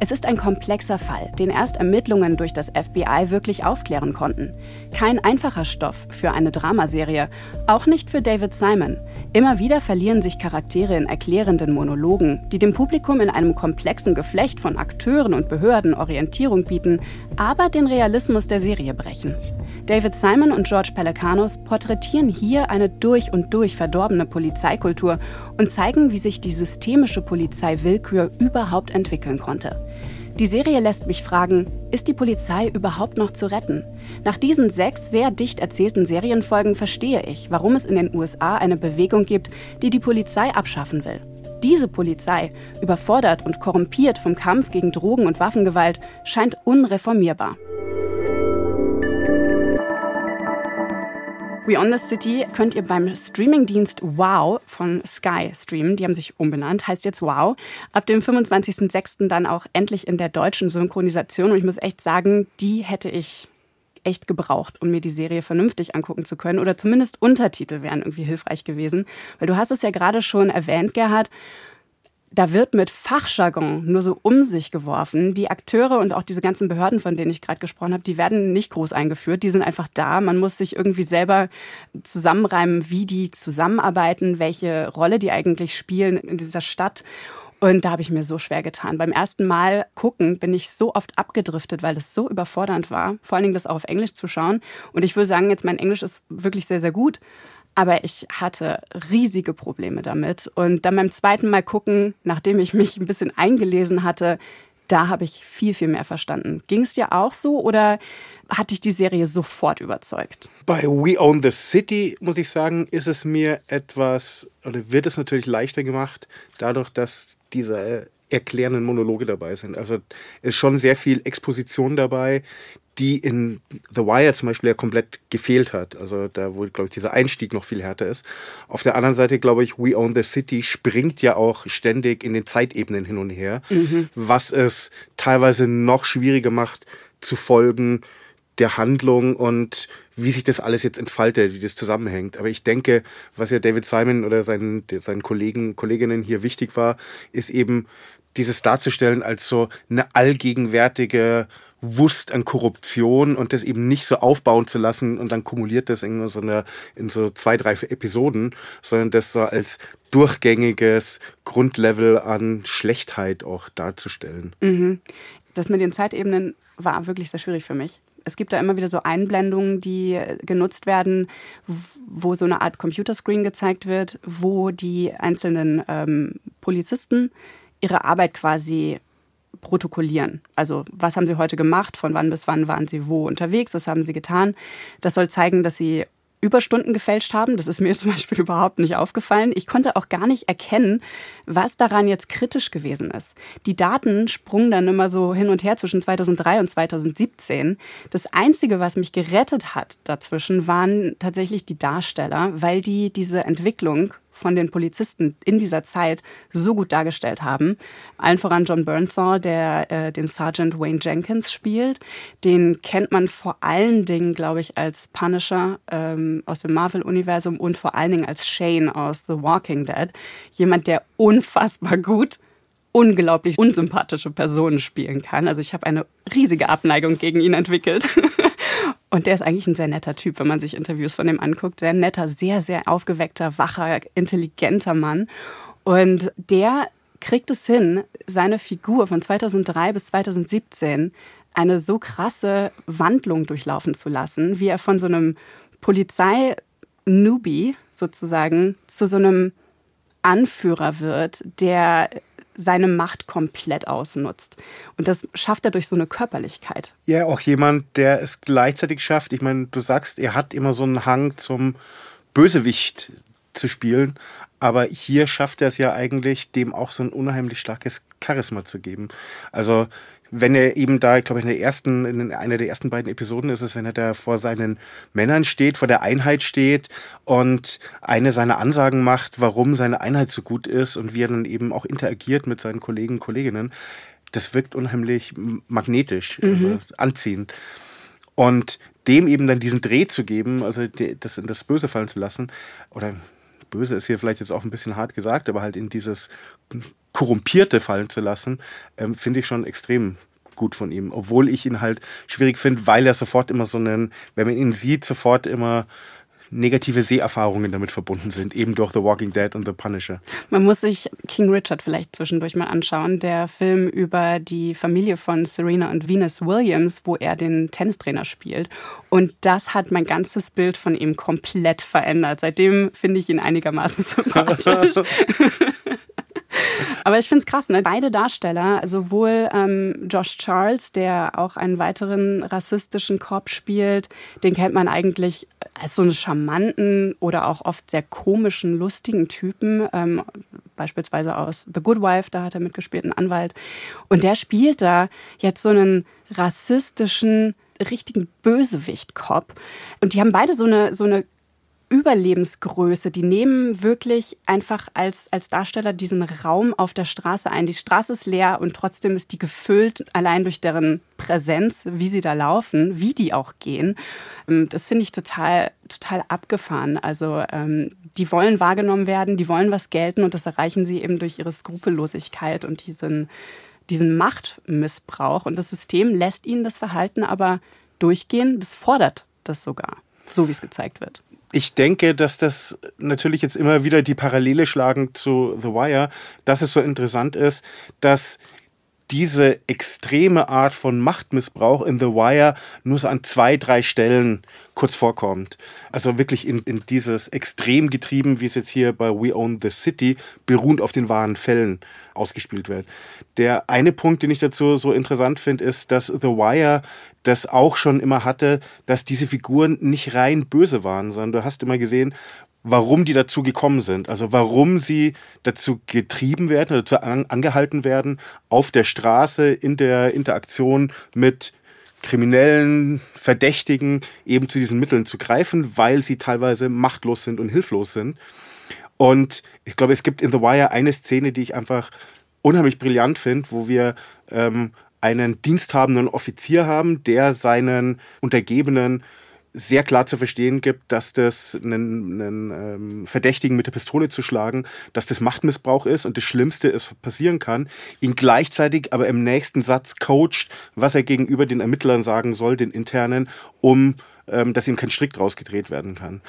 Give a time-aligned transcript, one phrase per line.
[0.00, 4.52] Es ist ein komplexer Fall, den erst Ermittlungen durch das FBI wirklich aufklären konnten.
[4.92, 7.28] Kein einfacher Stoff für eine Dramaserie,
[7.66, 8.98] auch nicht für David Simon.
[9.32, 14.60] Immer wieder verlieren sich Charaktere in erklärenden Monologen, die dem Publikum in einem komplexen Geflecht
[14.60, 17.00] von Akteuren und Behörden Orientierung bieten,
[17.36, 19.34] aber den Realismus der Serie brechen.
[19.86, 25.18] David Simon und George Pelecanos porträtieren hier eine durch und durch verdorbene Polizeikultur
[25.58, 29.61] und zeigen, wie sich die systemische Polizeiwillkür überhaupt entwickeln konnte.
[30.38, 33.84] Die Serie lässt mich fragen, ist die Polizei überhaupt noch zu retten?
[34.24, 38.78] Nach diesen sechs sehr dicht erzählten Serienfolgen verstehe ich, warum es in den USA eine
[38.78, 39.50] Bewegung gibt,
[39.82, 41.20] die die Polizei abschaffen will.
[41.62, 42.50] Diese Polizei,
[42.80, 47.56] überfordert und korrumpiert vom Kampf gegen Drogen- und Waffengewalt, scheint unreformierbar.
[51.64, 55.94] We On The City könnt ihr beim Streamingdienst Wow von Sky streamen.
[55.94, 57.56] Die haben sich umbenannt, heißt jetzt Wow.
[57.92, 59.28] Ab dem 25.06.
[59.28, 61.52] dann auch endlich in der deutschen Synchronisation.
[61.52, 63.46] Und ich muss echt sagen, die hätte ich
[64.02, 66.58] echt gebraucht, um mir die Serie vernünftig angucken zu können.
[66.58, 69.06] Oder zumindest Untertitel wären irgendwie hilfreich gewesen.
[69.38, 71.30] Weil du hast es ja gerade schon erwähnt, Gerhard
[72.34, 75.34] da wird mit Fachjargon nur so um sich geworfen.
[75.34, 78.52] Die Akteure und auch diese ganzen Behörden, von denen ich gerade gesprochen habe, die werden
[78.52, 79.42] nicht groß eingeführt.
[79.42, 80.20] Die sind einfach da.
[80.20, 81.48] Man muss sich irgendwie selber
[82.02, 87.04] zusammenreimen, wie die zusammenarbeiten, welche Rolle die eigentlich spielen in dieser Stadt.
[87.60, 88.98] Und da habe ich mir so schwer getan.
[88.98, 93.18] Beim ersten Mal gucken bin ich so oft abgedriftet, weil es so überfordernd war.
[93.22, 94.60] Vor allen Dingen das auch auf Englisch zu schauen.
[94.92, 97.20] Und ich würde sagen, jetzt mein Englisch ist wirklich sehr, sehr gut.
[97.74, 100.50] Aber ich hatte riesige Probleme damit.
[100.54, 104.38] Und dann beim zweiten Mal gucken, nachdem ich mich ein bisschen eingelesen hatte,
[104.88, 106.62] da habe ich viel, viel mehr verstanden.
[106.66, 107.98] Ging es dir auch so oder
[108.50, 110.50] hat dich die Serie sofort überzeugt?
[110.66, 115.16] Bei We Own the City, muss ich sagen, ist es mir etwas, oder wird es
[115.16, 119.76] natürlich leichter gemacht, dadurch, dass diese erklärenden Monologe dabei sind.
[119.76, 119.98] Also
[120.42, 122.42] ist schon sehr viel Exposition dabei,
[122.98, 123.60] die in
[123.90, 125.96] The Wire zum Beispiel ja komplett gefehlt hat.
[125.96, 128.24] Also da, wo, glaube ich, dieser Einstieg noch viel härter ist.
[128.68, 132.34] Auf der anderen Seite, glaube ich, We Own the City springt ja auch ständig in
[132.34, 134.08] den Zeitebenen hin und her, mhm.
[134.14, 136.86] was es teilweise noch schwieriger macht
[137.20, 138.02] zu folgen
[138.58, 142.36] der Handlung und wie sich das alles jetzt entfaltet, wie das zusammenhängt.
[142.36, 143.02] Aber ich denke,
[143.34, 146.98] was ja David Simon oder seinen, seinen Kollegen, Kolleginnen hier wichtig war,
[147.32, 147.86] ist eben
[148.36, 151.46] dieses darzustellen als so eine allgegenwärtige
[151.82, 156.04] Wust an Korruption und das eben nicht so aufbauen zu lassen und dann kumuliert das
[156.04, 159.78] in so, eine, in so zwei, drei Episoden, sondern das so als
[160.12, 164.54] durchgängiges Grundlevel an Schlechtheit auch darzustellen.
[164.60, 165.00] Mhm.
[165.54, 168.00] Das mit den Zeitebenen war wirklich sehr schwierig für mich.
[168.24, 171.28] Es gibt da immer wieder so Einblendungen, die genutzt werden,
[172.06, 177.32] wo so eine Art Computerscreen gezeigt wird, wo die einzelnen ähm, Polizisten
[177.82, 178.98] ihre Arbeit quasi
[179.60, 180.40] protokollieren.
[180.56, 183.86] Also was haben sie heute gemacht, von wann bis wann waren sie wo unterwegs, was
[183.86, 184.54] haben sie getan.
[185.02, 186.06] Das soll zeigen, dass sie
[186.42, 187.56] Überstunden gefälscht haben.
[187.56, 189.52] Das ist mir zum Beispiel überhaupt nicht aufgefallen.
[189.54, 191.00] Ich konnte auch gar nicht erkennen,
[191.46, 193.36] was daran jetzt kritisch gewesen ist.
[193.64, 197.78] Die Daten sprungen dann immer so hin und her zwischen 2003 und 2017.
[198.10, 204.12] Das Einzige, was mich gerettet hat dazwischen, waren tatsächlich die Darsteller, weil die diese Entwicklung
[204.32, 206.22] von den Polizisten in dieser Zeit
[206.52, 207.76] so gut dargestellt haben.
[208.18, 212.00] Allen voran John Bernthal, der äh, den Sergeant Wayne Jenkins spielt.
[212.44, 217.76] Den kennt man vor allen Dingen, glaube ich, als Punisher ähm, aus dem Marvel-Universum und
[217.76, 220.08] vor allen Dingen als Shane aus The Walking Dead.
[220.52, 222.38] Jemand, der unfassbar gut
[222.92, 225.48] unglaublich unsympathische Personen spielen kann.
[225.48, 228.06] Also ich habe eine riesige Abneigung gegen ihn entwickelt.
[229.10, 231.80] Und der ist eigentlich ein sehr netter Typ, wenn man sich Interviews von dem anguckt.
[231.80, 235.28] Sehr netter, sehr, sehr aufgeweckter, wacher, intelligenter Mann.
[235.84, 236.88] Und der
[237.20, 241.12] kriegt es hin, seine Figur von 2003 bis 2017
[241.54, 245.36] eine so krasse Wandlung durchlaufen zu lassen, wie er von so einem
[245.82, 249.52] Polizei-Newbie sozusagen zu so einem
[250.22, 252.08] Anführer wird, der
[252.54, 254.56] seine Macht komplett ausnutzt.
[254.96, 256.92] Und das schafft er durch so eine Körperlichkeit.
[257.06, 259.32] Ja, auch jemand, der es gleichzeitig schafft.
[259.32, 261.76] Ich meine, du sagst, er hat immer so einen Hang zum
[262.34, 263.12] Bösewicht
[263.54, 264.14] zu spielen.
[264.60, 268.78] Aber hier schafft er es ja eigentlich, dem auch so ein unheimlich starkes Charisma zu
[268.78, 269.08] geben.
[269.50, 269.88] Also
[270.34, 273.50] wenn er eben da, ich glaube in der ersten, in einer der ersten beiden Episoden
[273.50, 274.78] ist es, wenn er da vor seinen
[275.12, 276.88] Männern steht, vor der Einheit steht
[277.24, 281.44] und eine seiner Ansagen macht, warum seine Einheit so gut ist und wie er dann
[281.44, 283.72] eben auch interagiert mit seinen Kollegen und Kolleginnen,
[284.32, 285.34] das wirkt unheimlich
[285.68, 286.50] magnetisch, mhm.
[286.50, 287.52] also anziehend.
[288.34, 292.20] Und dem eben dann diesen Dreh zu geben, also das in das Böse fallen zu
[292.20, 292.50] lassen,
[292.88, 293.14] oder
[293.68, 296.30] böse ist hier vielleicht jetzt auch ein bisschen hart gesagt, aber halt in dieses
[297.12, 298.58] Korrumpierte fallen zu lassen,
[298.96, 300.16] ähm, finde ich schon extrem
[300.56, 301.12] gut von ihm.
[301.12, 304.72] Obwohl ich ihn halt schwierig finde, weil er sofort immer so einen, wenn man ihn
[304.72, 305.86] sieht, sofort immer
[306.52, 310.20] negative Seherfahrungen damit verbunden sind, eben durch The Walking Dead und The Punisher.
[310.50, 315.46] Man muss sich King Richard vielleicht zwischendurch mal anschauen, der Film über die Familie von
[315.46, 318.68] Serena und Venus Williams, wo er den Tennistrainer spielt.
[319.08, 322.40] Und das hat mein ganzes Bild von ihm komplett verändert.
[322.40, 324.94] Seitdem finde ich ihn einigermaßen sympathisch.
[327.04, 327.82] Aber ich finde es krass, ne?
[327.82, 334.08] Beide Darsteller, sowohl ähm, Josh Charles, der auch einen weiteren rassistischen Korb spielt,
[334.42, 339.88] den kennt man eigentlich als so einen charmanten oder auch oft sehr komischen, lustigen Typen.
[339.92, 340.22] Ähm,
[340.76, 343.54] beispielsweise aus The Good Wife, da hat er mitgespielt, einen Anwalt.
[344.08, 347.54] Und der spielt da jetzt so einen rassistischen,
[347.90, 349.54] richtigen Bösewicht-Cop.
[350.00, 351.24] Und die haben beide so eine, so eine
[351.92, 353.10] Überlebensgröße.
[353.10, 357.66] Die nehmen wirklich einfach als, als Darsteller diesen Raum auf der Straße ein.
[357.66, 362.22] Die Straße ist leer und trotzdem ist die gefüllt, allein durch deren Präsenz, wie sie
[362.22, 363.96] da laufen, wie die auch gehen.
[364.48, 366.96] Ähm, das finde ich total, total abgefahren.
[366.96, 371.18] Also ähm, die wollen wahrgenommen werden, die wollen was gelten und das erreichen sie eben
[371.18, 373.28] durch ihre Skrupellosigkeit und diesen,
[373.90, 375.44] diesen Machtmissbrauch.
[375.44, 377.60] Und das System lässt ihnen das Verhalten aber
[377.98, 378.60] durchgehen.
[378.60, 379.98] Das fordert das sogar,
[380.30, 381.22] so wie es gezeigt wird
[381.52, 386.08] ich denke, dass das natürlich jetzt immer wieder die Parallele schlagen zu The Wire,
[386.44, 387.64] dass es so interessant ist,
[388.00, 388.38] dass
[389.10, 394.42] diese extreme Art von Machtmissbrauch in The Wire nur so an zwei, drei Stellen
[394.74, 395.58] kurz vorkommt.
[395.90, 399.70] Also wirklich in, in dieses Extrem getrieben, wie es jetzt hier bei We Own the
[399.70, 400.16] City,
[400.46, 401.80] beruhend auf den wahren Fällen
[402.14, 402.86] ausgespielt wird.
[403.36, 406.82] Der eine Punkt, den ich dazu so interessant finde, ist, dass The Wire
[407.22, 411.62] das auch schon immer hatte, dass diese Figuren nicht rein böse waren, sondern du hast
[411.62, 412.14] immer gesehen,
[412.62, 414.08] warum die dazu gekommen sind.
[414.08, 420.92] Also warum sie dazu getrieben werden, dazu angehalten werden, auf der Straße in der Interaktion
[421.14, 421.52] mit
[422.02, 427.92] kriminellen Verdächtigen eben zu diesen Mitteln zu greifen, weil sie teilweise machtlos sind und hilflos
[427.92, 428.16] sind.
[428.96, 431.90] Und ich glaube, es gibt in The Wire eine Szene, die ich einfach
[432.42, 433.94] unheimlich brillant finde, wo wir
[434.30, 439.02] ähm, einen diensthabenden Offizier haben, der seinen Untergebenen
[439.54, 444.22] sehr klar zu verstehen gibt, dass das einen, einen ähm, Verdächtigen mit der Pistole zu
[444.22, 447.68] schlagen, dass das Machtmissbrauch ist und das Schlimmste ist passieren kann,
[448.00, 452.70] ihn gleichzeitig aber im nächsten Satz coacht, was er gegenüber den Ermittlern sagen soll, den
[452.70, 453.28] internen,
[453.60, 453.96] um
[454.28, 456.22] ähm, dass ihm kein Strick draus gedreht werden kann.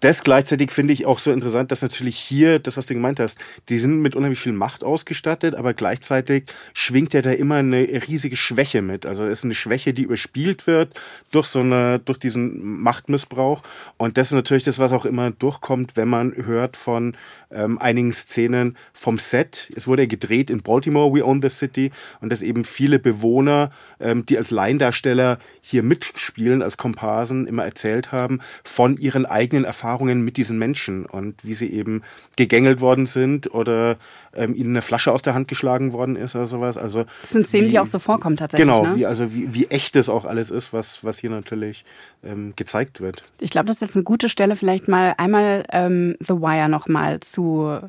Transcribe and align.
Das 0.00 0.24
gleichzeitig 0.24 0.70
finde 0.70 0.94
ich 0.94 1.04
auch 1.04 1.18
so 1.18 1.30
interessant, 1.30 1.70
dass 1.70 1.82
natürlich 1.82 2.16
hier, 2.16 2.58
das, 2.58 2.78
was 2.78 2.86
du 2.86 2.94
gemeint 2.94 3.20
hast, 3.20 3.38
die 3.68 3.78
sind 3.78 4.00
mit 4.00 4.16
unheimlich 4.16 4.38
viel 4.38 4.52
Macht 4.52 4.82
ausgestattet, 4.82 5.54
aber 5.54 5.74
gleichzeitig 5.74 6.44
schwingt 6.72 7.12
ja 7.12 7.20
da 7.20 7.32
immer 7.32 7.56
eine 7.56 7.86
riesige 8.08 8.36
Schwäche 8.36 8.80
mit. 8.80 9.04
Also 9.04 9.26
es 9.26 9.40
ist 9.40 9.44
eine 9.44 9.54
Schwäche, 9.54 9.92
die 9.92 10.04
überspielt 10.04 10.66
wird 10.66 10.98
durch 11.32 11.46
so 11.46 11.60
eine, 11.60 11.98
durch 11.98 12.18
diesen 12.18 12.80
Machtmissbrauch. 12.80 13.62
Und 13.98 14.16
das 14.16 14.28
ist 14.28 14.34
natürlich 14.34 14.64
das, 14.64 14.78
was 14.78 14.92
auch 14.92 15.04
immer 15.04 15.30
durchkommt, 15.32 15.96
wenn 15.96 16.08
man 16.08 16.34
hört 16.34 16.78
von 16.78 17.14
ähm, 17.50 17.78
einigen 17.78 18.14
Szenen 18.14 18.78
vom 18.94 19.18
Set. 19.18 19.70
Es 19.76 19.86
wurde 19.86 20.06
gedreht 20.06 20.48
in 20.48 20.62
Baltimore, 20.62 21.12
We 21.12 21.24
Own 21.24 21.42
the 21.42 21.50
City, 21.50 21.90
und 22.22 22.32
dass 22.32 22.40
eben 22.40 22.64
viele 22.64 22.98
Bewohner, 22.98 23.70
ähm, 24.00 24.24
die 24.24 24.38
als 24.38 24.50
Laiendarsteller 24.50 25.38
hier 25.60 25.82
mitspielen, 25.82 26.62
als 26.62 26.78
Komparsen, 26.78 27.46
immer 27.46 27.64
erzählt 27.64 28.12
haben 28.12 28.40
von 28.64 28.96
ihren 28.96 29.26
eigenen 29.26 29.64
Erfahrungen 29.64 29.89
Erfahrungen 29.90 30.22
mit 30.24 30.36
diesen 30.36 30.56
Menschen 30.56 31.04
und 31.04 31.44
wie 31.44 31.54
sie 31.54 31.68
eben 31.68 32.02
gegängelt 32.36 32.80
worden 32.80 33.06
sind 33.06 33.52
oder 33.52 33.96
ähm, 34.34 34.54
ihnen 34.54 34.70
eine 34.70 34.82
Flasche 34.82 35.10
aus 35.10 35.22
der 35.22 35.34
Hand 35.34 35.48
geschlagen 35.48 35.92
worden 35.92 36.14
ist 36.14 36.36
oder 36.36 36.46
sowas. 36.46 36.78
Also 36.78 37.04
das 37.22 37.30
sind 37.30 37.44
Szenen, 37.46 37.66
wie, 37.66 37.70
die 37.70 37.78
auch 37.80 37.88
so 37.88 37.98
vorkommen 37.98 38.36
tatsächlich. 38.36 38.68
Genau, 38.68 38.84
ne? 38.84 38.96
wie, 38.96 39.06
also 39.06 39.34
wie, 39.34 39.52
wie 39.52 39.66
echt 39.66 39.96
das 39.96 40.08
auch 40.08 40.24
alles 40.24 40.52
ist, 40.52 40.72
was, 40.72 41.02
was 41.02 41.18
hier 41.18 41.30
natürlich 41.30 41.84
ähm, 42.24 42.52
gezeigt 42.54 43.00
wird. 43.00 43.24
Ich 43.40 43.50
glaube, 43.50 43.66
das 43.66 43.76
ist 43.76 43.82
jetzt 43.82 43.96
eine 43.96 44.04
gute 44.04 44.28
Stelle, 44.28 44.54
vielleicht 44.54 44.86
mal 44.86 45.14
einmal 45.18 45.64
ähm, 45.72 46.16
The 46.20 46.34
Wire 46.34 46.68
nochmal 46.68 47.18
zu 47.18 47.80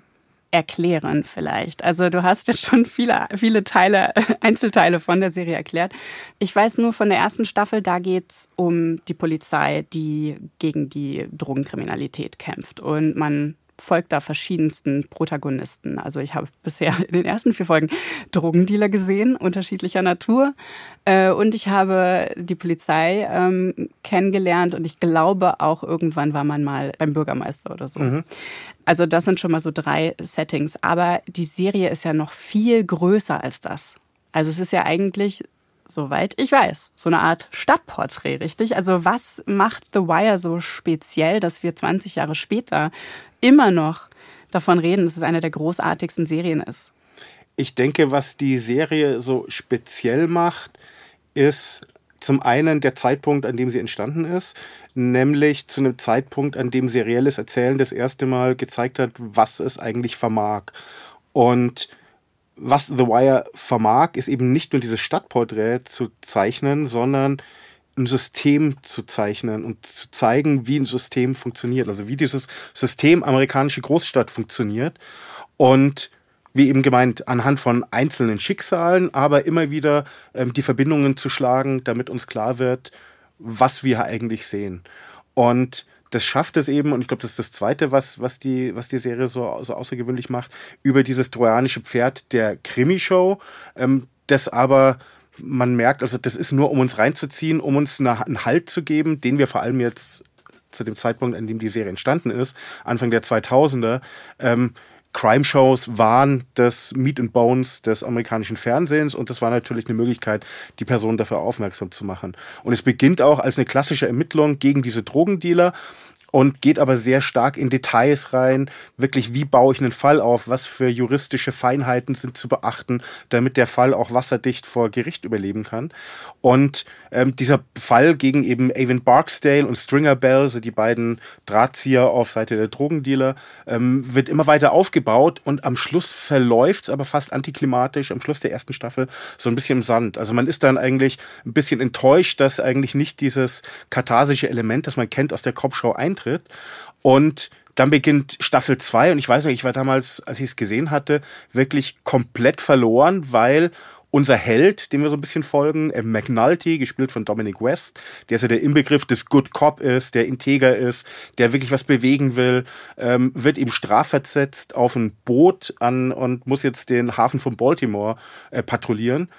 erklären 0.52 1.24
vielleicht. 1.24 1.84
Also 1.84 2.10
du 2.10 2.24
hast 2.24 2.48
jetzt 2.48 2.62
schon 2.62 2.86
viele, 2.86 3.28
viele 3.36 3.64
Teile, 3.64 4.14
Einzelteile 4.42 5.00
von 5.00 5.22
der 5.22 5.32
Serie 5.32 5.56
erklärt. 5.56 5.94
Ich 6.40 6.56
weiß 6.56 6.78
nur 6.78 6.94
von 6.94 7.10
der 7.10 7.18
ersten 7.18 7.46
Staffel, 7.46 7.82
da 7.82 8.00
geht's 8.00 8.50
um 8.58 9.04
die 9.06 9.14
Polizei, 9.14 9.86
die 9.94 10.38
gegen 10.60 10.90
die 10.90 11.28
Drogenkriminalität 11.32 12.38
kämpft. 12.38 12.80
Und 12.80 13.16
man 13.16 13.56
folgt 13.82 14.12
da 14.12 14.20
verschiedensten 14.20 15.08
Protagonisten. 15.10 15.98
Also 15.98 16.20
ich 16.20 16.36
habe 16.36 16.48
bisher 16.64 16.96
in 17.08 17.14
den 17.14 17.26
ersten 17.26 17.52
vier 17.54 17.66
Folgen 17.66 17.90
Drogendealer 18.32 18.90
gesehen, 18.90 19.36
unterschiedlicher 19.36 20.04
Natur. 20.04 20.54
Äh, 21.06 21.32
und 21.32 21.56
ich 21.56 21.68
habe 21.68 22.32
die 22.38 22.56
Polizei 22.56 23.28
ähm, 23.30 23.90
kennengelernt 24.04 24.76
und 24.76 24.86
ich 24.86 25.00
glaube 25.00 25.60
auch 25.60 25.84
irgendwann 25.84 26.34
war 26.34 26.44
man 26.44 26.64
mal 26.64 26.92
beim 27.00 27.14
Bürgermeister 27.14 27.74
oder 27.74 27.88
so. 27.88 28.00
Mhm. 28.00 28.24
Also 28.86 29.06
das 29.08 29.26
sind 29.26 29.40
schon 29.40 29.52
mal 29.52 29.60
so 29.60 29.72
drei 29.72 30.16
Settings. 30.22 30.82
Aber 30.84 31.22
die 31.28 31.46
Serie 31.46 31.90
ist 31.90 32.04
ja 32.04 32.14
noch 32.14 32.32
viel 32.32 32.84
größer 32.84 33.44
als 33.44 33.62
das. 33.62 33.96
Also 34.32 34.52
es 34.52 34.60
ist 34.60 34.72
ja 34.72 34.86
eigentlich 34.86 35.44
soweit 35.94 36.34
ich 36.38 36.52
weiß, 36.52 36.94
so 36.96 37.10
eine 37.10 37.20
Art 37.20 37.48
Stadtporträt, 37.52 38.38
richtig? 38.38 38.76
Also 38.76 39.06
was 39.06 39.42
macht 39.46 39.86
The 39.94 40.02
Wire 40.02 40.38
so 40.38 40.60
speziell, 40.60 41.40
dass 41.40 41.64
wir 41.64 41.76
20 41.76 42.16
Jahre 42.16 42.36
später 42.36 42.92
immer 43.42 43.72
noch 43.72 44.10
davon 44.52 44.80
reden, 44.80 45.06
dass 45.06 45.18
es 45.18 45.24
eine 45.24 45.40
der 45.40 45.50
großartigsten 45.50 46.26
Serien 46.26 46.62
ist. 46.62 46.92
Ich 47.56 47.76
denke, 47.76 48.12
was 48.12 48.38
die 48.38 48.60
Serie 48.60 49.22
so 49.22 49.46
speziell 49.48 50.28
macht, 50.28 50.78
ist 51.34 51.88
zum 52.20 52.42
einen 52.42 52.82
der 52.82 52.96
Zeitpunkt, 52.96 53.46
an 53.46 53.58
dem 53.58 53.70
sie 53.70 53.80
entstanden 53.80 54.26
ist, 54.26 54.56
nämlich 54.94 55.68
zu 55.68 55.82
einem 55.82 55.98
Zeitpunkt, 55.98 56.56
an 56.56 56.70
dem 56.70 56.88
serielles 56.88 57.38
Erzählen 57.38 57.78
das 57.78 57.92
erste 57.92 58.26
Mal 58.26 58.56
gezeigt 58.56 59.00
hat, 59.00 59.12
was 59.18 59.60
es 59.60 59.80
eigentlich 59.80 60.16
vermag. 60.16 60.64
Und 61.34 61.90
was 62.56 62.88
The 62.88 63.08
Wire 63.08 63.46
vermag, 63.54 64.12
ist 64.16 64.28
eben 64.28 64.54
nicht 64.54 64.74
nur 64.74 64.80
dieses 64.80 65.00
Stadtporträt 65.00 65.82
zu 65.86 66.12
zeichnen, 66.22 66.88
sondern 66.88 67.42
ein 67.98 68.06
System 68.06 68.78
zu 68.84 69.04
zeichnen 69.04 69.66
und 69.66 69.86
zu 69.86 70.10
zeigen, 70.12 70.68
wie 70.68 70.80
ein 70.80 70.86
System 70.86 71.36
funktioniert, 71.36 71.88
also 71.88 72.08
wie 72.08 72.16
dieses 72.16 72.48
System 72.74 73.24
amerikanische 73.24 73.82
Großstadt 73.82 74.32
funktioniert 74.32 74.98
und 75.58 76.10
wie 76.54 76.68
eben 76.68 76.82
gemeint, 76.82 77.28
anhand 77.28 77.60
von 77.60 77.86
einzelnen 77.92 78.40
Schicksalen, 78.40 79.14
aber 79.14 79.46
immer 79.46 79.72
wieder 79.72 80.04
ähm, 80.34 80.54
die 80.54 80.62
Verbindungen 80.62 81.16
zu 81.18 81.30
schlagen, 81.30 81.84
damit 81.84 82.10
uns 82.10 82.28
klar 82.28 82.60
wird, 82.60 82.92
was 83.40 83.84
wir 83.84 84.04
eigentlich 84.04 84.46
sehen. 84.46 84.84
Und 85.34 85.86
das 86.12 86.24
schafft 86.24 86.58
es 86.58 86.68
eben, 86.68 86.94
und 86.94 87.02
ich 87.02 87.08
glaube, 87.08 87.22
das 87.22 87.32
ist 87.32 87.40
das 87.40 87.52
Zweite, 87.52 87.92
was, 87.92 88.20
was, 88.20 88.38
die, 88.38 88.76
was 88.76 88.90
die 88.90 89.00
Serie 89.00 89.28
so, 89.28 89.60
so 89.64 89.74
außergewöhnlich 89.74 90.30
macht, 90.30 90.52
über 90.84 91.04
dieses 91.04 91.32
trojanische 91.32 91.82
Pferd 91.82 92.32
der 92.34 92.58
Krimi-Show, 92.58 93.40
ähm, 93.76 94.08
das 94.28 94.48
aber 94.48 95.00
man 95.38 95.76
merkt, 95.76 96.02
also 96.04 96.18
das 96.18 96.36
ist 96.36 96.52
nur, 96.52 96.70
um 96.72 96.80
uns 96.80 96.98
reinzuziehen, 96.98 97.62
um 97.62 97.78
uns 97.78 98.00
einen 98.00 98.46
Halt 98.46 98.70
zu 98.70 98.84
geben, 98.84 99.22
den 99.22 99.38
wir 99.40 99.48
vor 99.48 99.62
allem 99.62 99.80
jetzt 99.80 100.24
zu 100.72 100.84
dem 100.84 100.96
Zeitpunkt, 100.96 101.38
an 101.38 101.48
dem 101.48 101.60
die 101.60 101.70
Serie 101.70 101.90
entstanden 101.90 102.32
ist, 102.32 102.56
Anfang 102.84 103.12
der 103.12 103.24
2000er, 103.24 104.02
ähm, 104.40 104.74
Crime-Shows 105.14 105.98
waren 105.98 106.44
das 106.54 106.94
Meat 106.96 107.20
and 107.20 107.34
Bones 107.34 107.82
des 107.82 108.04
amerikanischen 108.04 108.58
Fernsehens 108.58 109.14
und 109.16 109.30
das 109.30 109.42
war 109.42 109.50
natürlich 109.50 109.88
eine 109.88 109.96
Möglichkeit, 109.96 110.46
die 110.80 110.86
Person 110.86 111.18
dafür 111.18 111.40
aufmerksam 111.40 111.92
zu 111.92 112.06
machen. 112.06 112.36
Und 112.64 112.74
es 112.74 112.82
beginnt 112.82 113.22
auch 113.22 113.40
als 113.40 113.58
eine 113.58 113.66
klassische 113.66 114.08
Ermittlung 114.08 114.60
gegen 114.60 114.82
diese 114.82 115.04
Drogendealer 115.04 115.74
und 116.32 116.62
geht 116.62 116.80
aber 116.80 116.98
sehr 116.98 117.22
stark 117.22 117.58
in 117.58 117.70
Details 117.70 118.34
rein. 118.34 118.70
Wirklich, 118.98 119.34
wie 119.34 119.46
baue 119.46 119.74
ich 119.74 119.82
einen 119.82 119.92
Fall 119.92 120.22
auf? 120.22 120.48
Was 120.48 120.66
für 120.66 120.88
juristische 120.88 121.52
Feinheiten 121.52 122.16
sind 122.16 122.38
zu 122.38 122.48
beachten, 122.48 123.02
damit 123.30 123.58
der 123.58 123.68
Fall 123.68 123.94
auch 123.94 124.12
wasserdicht 124.12 124.66
vor 124.66 124.90
Gericht 124.90 125.26
überleben 125.26 125.64
kann? 125.64 125.92
Und 126.40 126.86
ähm, 127.12 127.36
dieser 127.36 127.60
Fall 127.78 128.16
gegen 128.16 128.44
eben 128.44 128.72
Avon 128.72 129.04
Barksdale 129.04 129.68
und 129.68 129.76
Stringer 129.76 130.16
Bell, 130.16 130.48
so 130.50 130.60
die 130.62 130.72
beiden 130.72 131.20
Drahtzieher 131.46 132.06
auf 132.08 132.32
Seite 132.32 132.56
der 132.56 132.70
Drogendealer, 132.70 133.36
ähm, 133.68 134.04
wird 134.14 134.30
immer 134.30 134.48
weiter 134.48 134.72
aufgebaut 134.72 135.42
und 135.44 135.66
am 135.66 135.76
Schluss 135.76 136.12
verläuft 136.12 136.86
es 136.86 136.90
aber 136.90 137.04
fast 137.04 137.34
antiklimatisch, 137.34 138.12
am 138.12 138.22
Schluss 138.22 138.40
der 138.40 138.52
ersten 138.52 138.74
Staffel 138.74 139.08
so 139.38 139.50
ein 139.50 139.56
bisschen 139.56 139.80
im 139.80 139.84
Sand. 139.84 140.18
Also 140.18 140.34
man 140.34 140.48
ist 140.48 140.64
dann 140.64 140.78
eigentlich 140.78 141.18
ein 141.46 141.54
bisschen 141.54 141.82
enttäuscht, 141.82 142.40
dass 142.40 142.60
eigentlich 142.60 142.96
nicht 142.96 143.20
dieses 143.20 143.62
katharsische 143.90 144.50
Element, 144.50 144.88
das 144.88 144.96
man 144.96 145.10
kennt 145.10 145.34
aus 145.34 145.42
der 145.42 145.54
Kopfschau 145.54 145.94
eintritt. 145.94 146.21
Und 147.02 147.50
dann 147.76 147.90
beginnt 147.90 148.38
Staffel 148.40 148.78
2 148.78 149.14
und 149.14 149.18
ich 149.20 149.28
weiß 149.28 149.46
noch, 149.46 149.52
ich 149.52 149.64
war 149.64 149.74
damals, 149.74 150.22
als 150.22 150.40
ich 150.40 150.46
es 150.46 150.56
gesehen 150.56 150.92
hatte, 150.92 151.22
wirklich 151.54 151.98
komplett 152.04 152.62
verloren, 152.62 153.32
weil 153.32 153.72
unser 154.12 154.36
Held, 154.36 154.92
dem 154.92 155.02
wir 155.02 155.10
so 155.10 155.16
ein 155.16 155.22
bisschen 155.22 155.42
folgen, 155.42 155.90
äh, 155.92 156.02
McNulty, 156.02 156.78
gespielt 156.78 157.12
von 157.12 157.26
Dominic 157.26 157.62
West, 157.62 158.00
der 158.30 158.36
ist 158.36 158.42
ja 158.42 158.50
der 158.50 158.62
Inbegriff 158.62 159.06
des 159.06 159.26
Good 159.26 159.54
Cop 159.54 159.80
ist, 159.80 160.16
der 160.16 160.28
integer 160.28 160.76
ist, 160.76 161.08
der 161.38 161.54
wirklich 161.54 161.72
was 161.72 161.86
bewegen 161.86 162.36
will, 162.36 162.66
ähm, 162.98 163.32
wird 163.34 163.58
ihm 163.58 163.72
strafversetzt 163.72 164.76
auf 164.76 164.96
ein 164.98 165.16
Boot 165.24 165.74
an 165.80 166.12
und 166.12 166.46
muss 166.46 166.62
jetzt 166.62 166.90
den 166.90 167.16
Hafen 167.16 167.40
von 167.40 167.56
Baltimore 167.56 168.18
äh, 168.52 168.62
patrouillieren. 168.62 169.30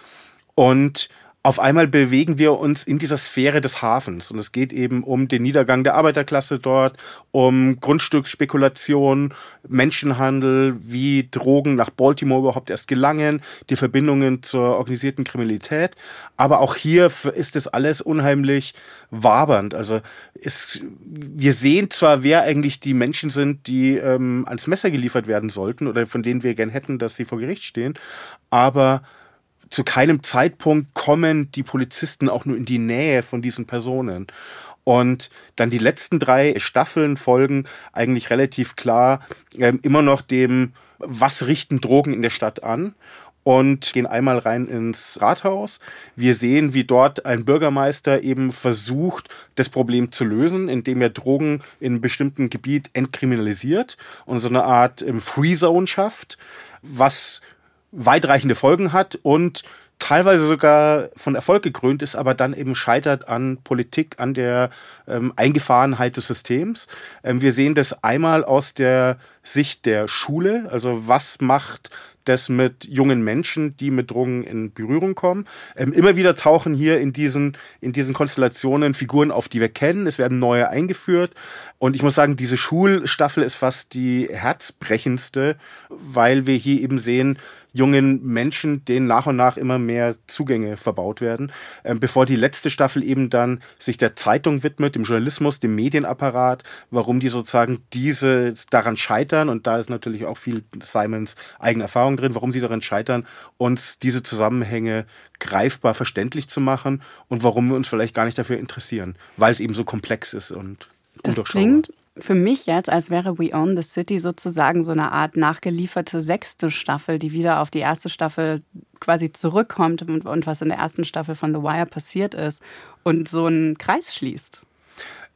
Und 0.55 1.09
auf 1.45 1.59
einmal 1.59 1.89
bewegen 1.89 2.39
wir 2.39 2.53
uns 2.53 2.85
in 2.85 3.01
dieser 3.01 3.17
Sphäre 3.17 3.61
des 3.61 3.83
Hafens 3.83 4.31
und 4.31 4.39
es 4.39 4.53
geht 4.53 4.73
eben 4.73 5.03
um 5.03 5.27
den 5.27 5.43
Niedergang 5.43 5.83
der 5.83 5.97
Arbeiterklasse 5.97 6.61
dort, 6.61 6.97
um 7.33 7.81
Grundstücksspekulation, 7.81 9.35
Menschenhandel, 9.67 10.77
wie 10.81 11.29
Drogen 11.29 11.75
nach 11.75 11.91
Baltimore 11.91 12.43
überhaupt 12.43 12.71
erst 12.71 12.87
gelangen, 12.87 13.43
die 13.71 13.77
Verbindungen 13.77 14.45
zur 14.45 14.77
organisierten 14.77 15.25
Kriminalität. 15.25 15.97
Aber 16.37 16.61
auch 16.61 16.77
hier 16.77 17.11
ist 17.35 17.57
es 17.57 17.67
alles 17.67 18.01
unheimlich 18.01 18.75
wabernd. 19.11 19.75
Also 19.75 20.01
es, 20.41 20.81
wir 21.05 21.55
sehen 21.55 21.91
zwar, 21.91 22.23
wer 22.23 22.43
eigentlich 22.43 22.79
die 22.79 22.95
Menschen 22.95 23.31
sind, 23.31 23.67
die 23.67 23.97
ähm, 23.97 24.45
ans 24.47 24.69
Messer 24.69 24.93
geliefert 24.93 25.27
werden 25.27 25.51
sollten 25.51 25.89
oder 25.89 26.07
von 26.07 26.23
denen 26.23 26.45
wir 26.45 26.55
gern 26.55 26.71
hätten, 26.71 27.01
dass 27.01 27.17
sie 27.17 27.25
vor 27.25 27.41
Gericht 27.41 27.65
stehen, 27.65 27.95
aber 28.49 29.03
zu 29.73 29.85
keinem 29.85 30.23
Zeitpunkt 30.23 30.93
kommen 30.93 31.51
die 31.53 31.63
Polizisten 31.63 32.29
auch 32.29 32.45
nur 32.45 32.57
in 32.57 32.67
die 32.67 32.79
Nähe 32.79 33.23
von 33.23 33.41
diesen 33.41 33.67
Personen. 33.67 34.27
Und 34.85 35.31
dann 35.57 35.71
die 35.71 35.79
letzten 35.79 36.21
drei 36.21 36.59
Staffeln 36.59 37.17
folgen 37.17 37.65
eigentlich 37.93 38.31
relativ 38.31 38.77
klar 38.77 39.21
äh, 39.57 39.73
immer 39.83 40.03
noch 40.03 40.21
dem, 40.21 40.73
was 40.99 41.47
richten 41.47 41.81
Drogen 41.81 42.13
in 42.13 42.21
der 42.21 42.31
Stadt 42.31 42.63
an 42.63 42.95
und 43.45 43.93
gehen 43.95 44.07
einmal 44.07 44.39
rein 44.39 44.69
ins 44.69 45.21
Rathaus. 45.21 45.79
Wir 46.17 46.35
sehen, 46.35 46.75
wie 46.75 46.85
dort 46.85 47.25
ein 47.25 47.45
Bürgermeister 47.45 48.23
eben 48.23 48.53
versucht, 48.53 49.29
das 49.55 49.71
Problem 49.71 50.13
zu 50.13 50.25
lösen, 50.25 50.69
indem 50.69 51.01
er 51.01 51.11
Drogen 51.11 51.63
in 51.81 51.93
einem 51.93 52.01
bestimmten 52.03 52.51
Gebiet 52.51 52.91
entkriminalisiert 52.93 53.97
und 54.27 54.39
so 54.39 54.49
eine 54.49 54.65
Art 54.65 55.01
ähm, 55.01 55.21
Free 55.21 55.55
Zone 55.55 55.87
schafft, 55.87 56.37
was 56.83 57.41
weitreichende 57.93 58.55
Folgen 58.55 58.93
hat 58.93 59.19
und 59.23 59.63
teilweise 59.99 60.47
sogar 60.47 61.11
von 61.15 61.37
Erfolg 61.37 61.63
gekrönt 61.63 62.03
ist, 62.03 62.17
aber 62.17 62.35
dann 62.35 62.55
eben 62.55 62.75
scheitert 62.75 63.29
an 63.29 63.59
Politik, 63.63 64.17
an 64.19 64.35
der 64.35 64.71
ähm, 65.07 65.33
Eingefahrenheit 65.37 66.17
des 66.17 66.27
Systems. 66.27 66.89
Ähm, 67.23 67.41
wir 67.41 67.53
sehen 67.53 67.77
das 67.77 68.03
einmal 68.03 68.45
aus 68.45 68.75
der 68.75 69.19
Sicht 69.45 69.87
der 69.87 70.09
Schule, 70.09 70.69
also 70.73 71.07
was 71.07 71.41
macht 71.41 71.91
das 72.25 72.49
mit 72.49 72.85
jungen 72.85 73.23
Menschen, 73.23 73.77
die 73.77 73.91
mit 73.91 74.11
Drogen 74.11 74.45
in 74.45 74.73
Berührung 74.73 75.15
kommen. 75.15 75.47
Ähm, 75.77 75.93
immer 75.93 76.17
wieder 76.17 76.37
tauchen 76.37 76.75
hier 76.75 77.01
in 77.01 77.13
diesen, 77.13 77.57
in 77.81 77.93
diesen 77.93 78.15
Konstellationen 78.15 78.95
Figuren 78.95 79.31
auf, 79.31 79.49
die 79.49 79.61
wir 79.61 79.69
kennen. 79.69 80.07
Es 80.07 80.19
werden 80.19 80.39
neue 80.39 80.69
eingeführt. 80.69 81.33
Und 81.79 81.97
ich 81.97 82.03
muss 82.03 82.15
sagen, 82.15 82.37
diese 82.37 82.57
Schulstaffel 82.57 83.43
ist 83.43 83.57
fast 83.57 83.95
die 83.95 84.29
herzbrechendste, 84.31 85.57
weil 85.89 86.47
wir 86.47 86.57
hier 86.57 86.81
eben 86.81 86.99
sehen, 86.99 87.39
jungen 87.73 88.25
Menschen, 88.25 88.85
denen 88.85 89.07
nach 89.07 89.27
und 89.27 89.37
nach 89.37 89.57
immer 89.57 89.79
mehr 89.79 90.17
Zugänge 90.27 90.77
verbaut 90.77 91.21
werden, 91.21 91.53
ähm, 91.85 92.01
bevor 92.01 92.27
die 92.27 92.37
letzte 92.37 92.71
Staffel 92.71 93.03
eben 93.03 93.31
dann 93.31 93.61
sich 93.79 93.97
der 93.97 94.17
Zeitung 94.17 94.63
widmet, 94.63 94.95
dem 94.95 95.05
Journalismus, 95.05 95.61
dem 95.61 95.75
Medienapparat, 95.75 96.65
warum 96.91 97.21
die 97.21 97.29
sozusagen 97.29 97.83
diese 97.93 98.55
daran 98.71 98.97
scheitern. 98.97 99.49
Und 99.49 99.67
da 99.67 99.79
ist 99.79 99.91
natürlich 99.91 100.25
auch 100.27 100.37
viel 100.37 100.65
Simons 100.83 101.37
eigene 101.59 101.85
Erfahrung 101.85 102.17
drin, 102.17 102.35
warum 102.35 102.53
sie 102.53 102.61
daran 102.61 102.83
scheitern, 102.83 103.27
uns 103.57 103.99
diese 103.99 104.23
Zusammenhänge 104.23 105.07
greifbar 105.41 105.95
verständlich 105.95 106.49
zu 106.49 106.61
machen 106.61 107.03
und 107.29 107.43
warum 107.43 107.69
wir 107.69 107.77
uns 107.77 107.89
vielleicht 107.89 108.15
gar 108.15 108.25
nicht 108.25 108.39
dafür 108.39 108.59
interessieren, 108.59 109.17
weil 109.37 109.53
es 109.53 109.61
eben 109.61 109.75
so 109.75 109.85
komplex 109.85 110.35
ist 110.35 110.53
und 110.53 110.89
das 111.23 111.43
klingt 111.45 111.93
für 112.19 112.35
mich 112.35 112.67
jetzt, 112.67 112.91
als 112.91 113.11
wäre 113.11 113.39
We 113.39 113.55
Own 113.55 113.77
the 113.77 113.83
City 113.83 114.19
sozusagen 114.19 114.83
so 114.83 114.93
eine 114.93 115.13
Art 115.13 115.37
nachgelieferte 115.37 116.21
sechste 116.21 116.71
Staffel, 116.71 117.19
die 117.19 117.33
wieder 117.33 117.61
auf 117.61 117.71
die 117.71 117.79
erste 117.79 118.09
Staffel 118.09 118.63
quasi 119.01 119.33
zurückkommt 119.33 120.03
und, 120.03 120.27
und 120.27 120.47
was 120.47 120.61
in 120.61 120.69
der 120.69 120.79
ersten 120.79 121.05
Staffel 121.05 121.35
von 121.35 121.55
The 121.55 121.63
Wire 121.63 121.87
passiert 121.87 122.35
ist 122.35 122.63
und 123.03 123.29
so 123.29 123.47
einen 123.47 123.79
Kreis 123.79 124.15
schließt. 124.15 124.65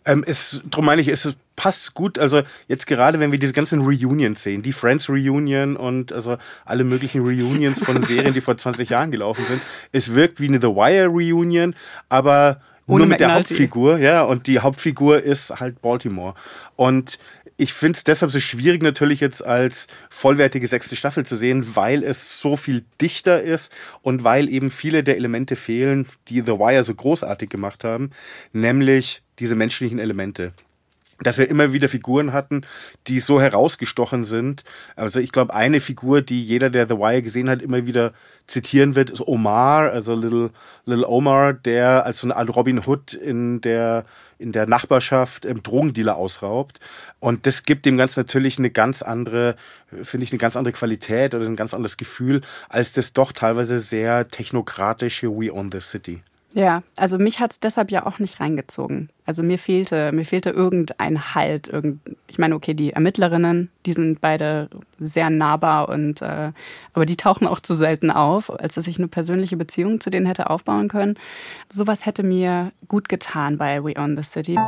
Ähm, 0.04 0.22
ist, 0.22 0.62
drum 0.70 0.84
meine 0.84 1.00
ich, 1.00 1.08
es 1.08 1.36
passt 1.56 1.94
gut. 1.94 2.18
Also 2.18 2.42
jetzt 2.68 2.86
gerade, 2.86 3.18
wenn 3.18 3.32
wir 3.32 3.38
diese 3.38 3.54
ganzen 3.54 3.80
Reunions 3.80 4.42
sehen, 4.42 4.62
die 4.62 4.72
Friends 4.72 5.08
Reunion 5.08 5.76
und 5.76 6.12
also 6.12 6.36
alle 6.64 6.84
möglichen 6.84 7.22
Reunions 7.22 7.82
von 7.82 8.02
Serien, 8.06 8.34
die 8.34 8.42
vor 8.42 8.56
20 8.56 8.90
Jahren 8.90 9.10
gelaufen 9.10 9.44
sind. 9.48 9.62
Es 9.92 10.14
wirkt 10.14 10.40
wie 10.40 10.48
eine 10.48 10.60
The 10.60 10.68
Wire 10.68 11.06
Reunion, 11.06 11.74
aber 12.10 12.60
ohne 12.87 12.99
nur 12.99 13.07
mit 13.07 13.20
der 13.20 13.35
Hauptfigur, 13.35 13.99
ja, 13.99 14.22
und 14.22 14.46
die 14.46 14.61
Hauptfigur 14.61 15.22
ist 15.22 15.51
halt 15.51 15.83
Baltimore. 15.83 16.35
Und 16.77 17.18
ich 17.57 17.72
finde 17.72 17.96
es 17.96 18.05
deshalb 18.05 18.31
so 18.31 18.38
schwierig 18.38 18.83
natürlich 18.83 19.20
jetzt 19.20 19.44
als 19.44 19.87
vollwertige 20.11 20.66
sechste 20.66 20.94
Staffel 20.94 21.25
zu 21.25 21.37
sehen, 21.37 21.75
weil 21.75 22.03
es 22.05 22.38
so 22.38 22.55
viel 22.57 22.85
dichter 23.01 23.42
ist 23.42 23.72
und 24.03 24.25
weil 24.25 24.49
eben 24.49 24.70
viele 24.70 25.03
der 25.03 25.16
Elemente 25.16 25.57
fehlen, 25.57 26.07
die 26.29 26.42
The 26.42 26.59
Wire 26.59 26.85
so 26.85 26.94
großartig 26.94 27.49
gemacht 27.49 27.83
haben, 27.83 28.11
nämlich 28.53 29.22
diese 29.38 29.55
menschlichen 29.55 29.99
Elemente 29.99 30.53
dass 31.20 31.38
wir 31.38 31.48
immer 31.48 31.72
wieder 31.72 31.88
Figuren 31.88 32.33
hatten, 32.33 32.62
die 33.07 33.20
so 33.20 33.40
herausgestochen 33.40 34.24
sind. 34.24 34.64
Also 34.96 35.20
ich 35.20 35.33
glaube, 35.33 35.55
eine 35.55 35.81
Figur, 35.81 36.22
die 36.22 36.44
jeder, 36.44 36.70
der 36.70 36.87
The 36.87 36.98
Wire 36.98 37.22
gesehen 37.22 37.48
hat, 37.48 37.62
immer 37.62 37.87
wieder 37.87 38.12
zitieren 38.46 38.94
wird, 38.94 39.11
ist 39.11 39.26
Omar, 39.26 39.90
also 39.90 40.14
Little, 40.14 40.50
Little 40.85 41.09
Omar, 41.09 41.55
der 41.55 42.05
als 42.05 42.20
so 42.20 42.26
eine 42.26 42.37
Art 42.37 42.55
Robin 42.55 42.81
Hood 42.87 43.14
in 43.14 43.61
der, 43.61 44.05
in 44.38 44.52
der 44.52 44.66
Nachbarschaft 44.66 45.46
ähm, 45.46 45.62
Drogendealer 45.62 46.16
ausraubt. 46.16 46.81
Und 47.18 47.46
das 47.46 47.62
gibt 47.62 47.87
dem 47.87 47.96
Ganzen 47.96 48.20
natürlich 48.20 48.59
eine 48.59 48.70
ganz 48.70 49.02
andere, 49.02 49.57
finde 50.02 50.24
ich, 50.24 50.33
eine 50.33 50.38
ganz 50.38 50.57
andere 50.57 50.72
Qualität 50.72 51.35
oder 51.35 51.46
ein 51.46 51.57
ganz 51.57 51.74
anderes 51.74 51.96
Gefühl, 51.96 52.42
als 52.68 52.92
das 52.92 53.14
doch 53.14 53.33
teilweise 53.33 53.79
sehr 53.79 54.29
technokratische 54.29 55.29
We 55.31 55.52
Own 55.52 55.72
the 55.72 55.81
City. 55.81 56.22
Ja, 56.57 56.83
also 56.97 57.19
mich 57.19 57.38
hat 57.38 57.53
es 57.53 57.61
deshalb 57.61 57.90
ja 57.90 58.07
auch 58.07 58.19
nicht 58.19 58.40
reingezogen. 58.40 59.11
Also 59.27 59.42
mir 59.42 59.59
fehlte, 59.59 60.11
mir 60.12 60.25
fehlte 60.25 60.49
irgendein 60.49 61.35
Halt. 61.35 61.69
Irgend, 61.69 62.01
ich 62.29 62.38
meine, 62.38 62.55
okay, 62.55 62.73
die 62.73 62.95
Ermittlerinnen, 62.95 63.71
die 63.85 63.92
sind 63.92 64.23
beide 64.23 64.71
sehr 64.99 65.29
nahbar 65.29 65.90
und 65.90 66.23
äh, 66.23 66.53
aber 66.95 67.05
die 67.05 67.19
tauchen 67.19 67.47
auch 67.47 67.61
zu 67.61 67.75
selten 67.75 68.11
auf, 68.11 68.49
als 68.59 68.77
dass 68.77 68.87
ich 68.87 68.97
eine 68.97 69.09
persönliche 69.09 69.59
Beziehung 69.59 70.01
zu 70.01 70.09
denen 70.09 70.25
hätte 70.25 70.49
aufbauen 70.49 70.88
können. 70.88 71.19
Sowas 71.69 72.07
hätte 72.07 72.23
mir 72.23 72.73
gut 72.88 73.11
getan 73.11 73.59
bei 73.59 73.85
We 73.85 73.92
Own 73.99 74.16
the 74.16 74.23
City. 74.23 74.59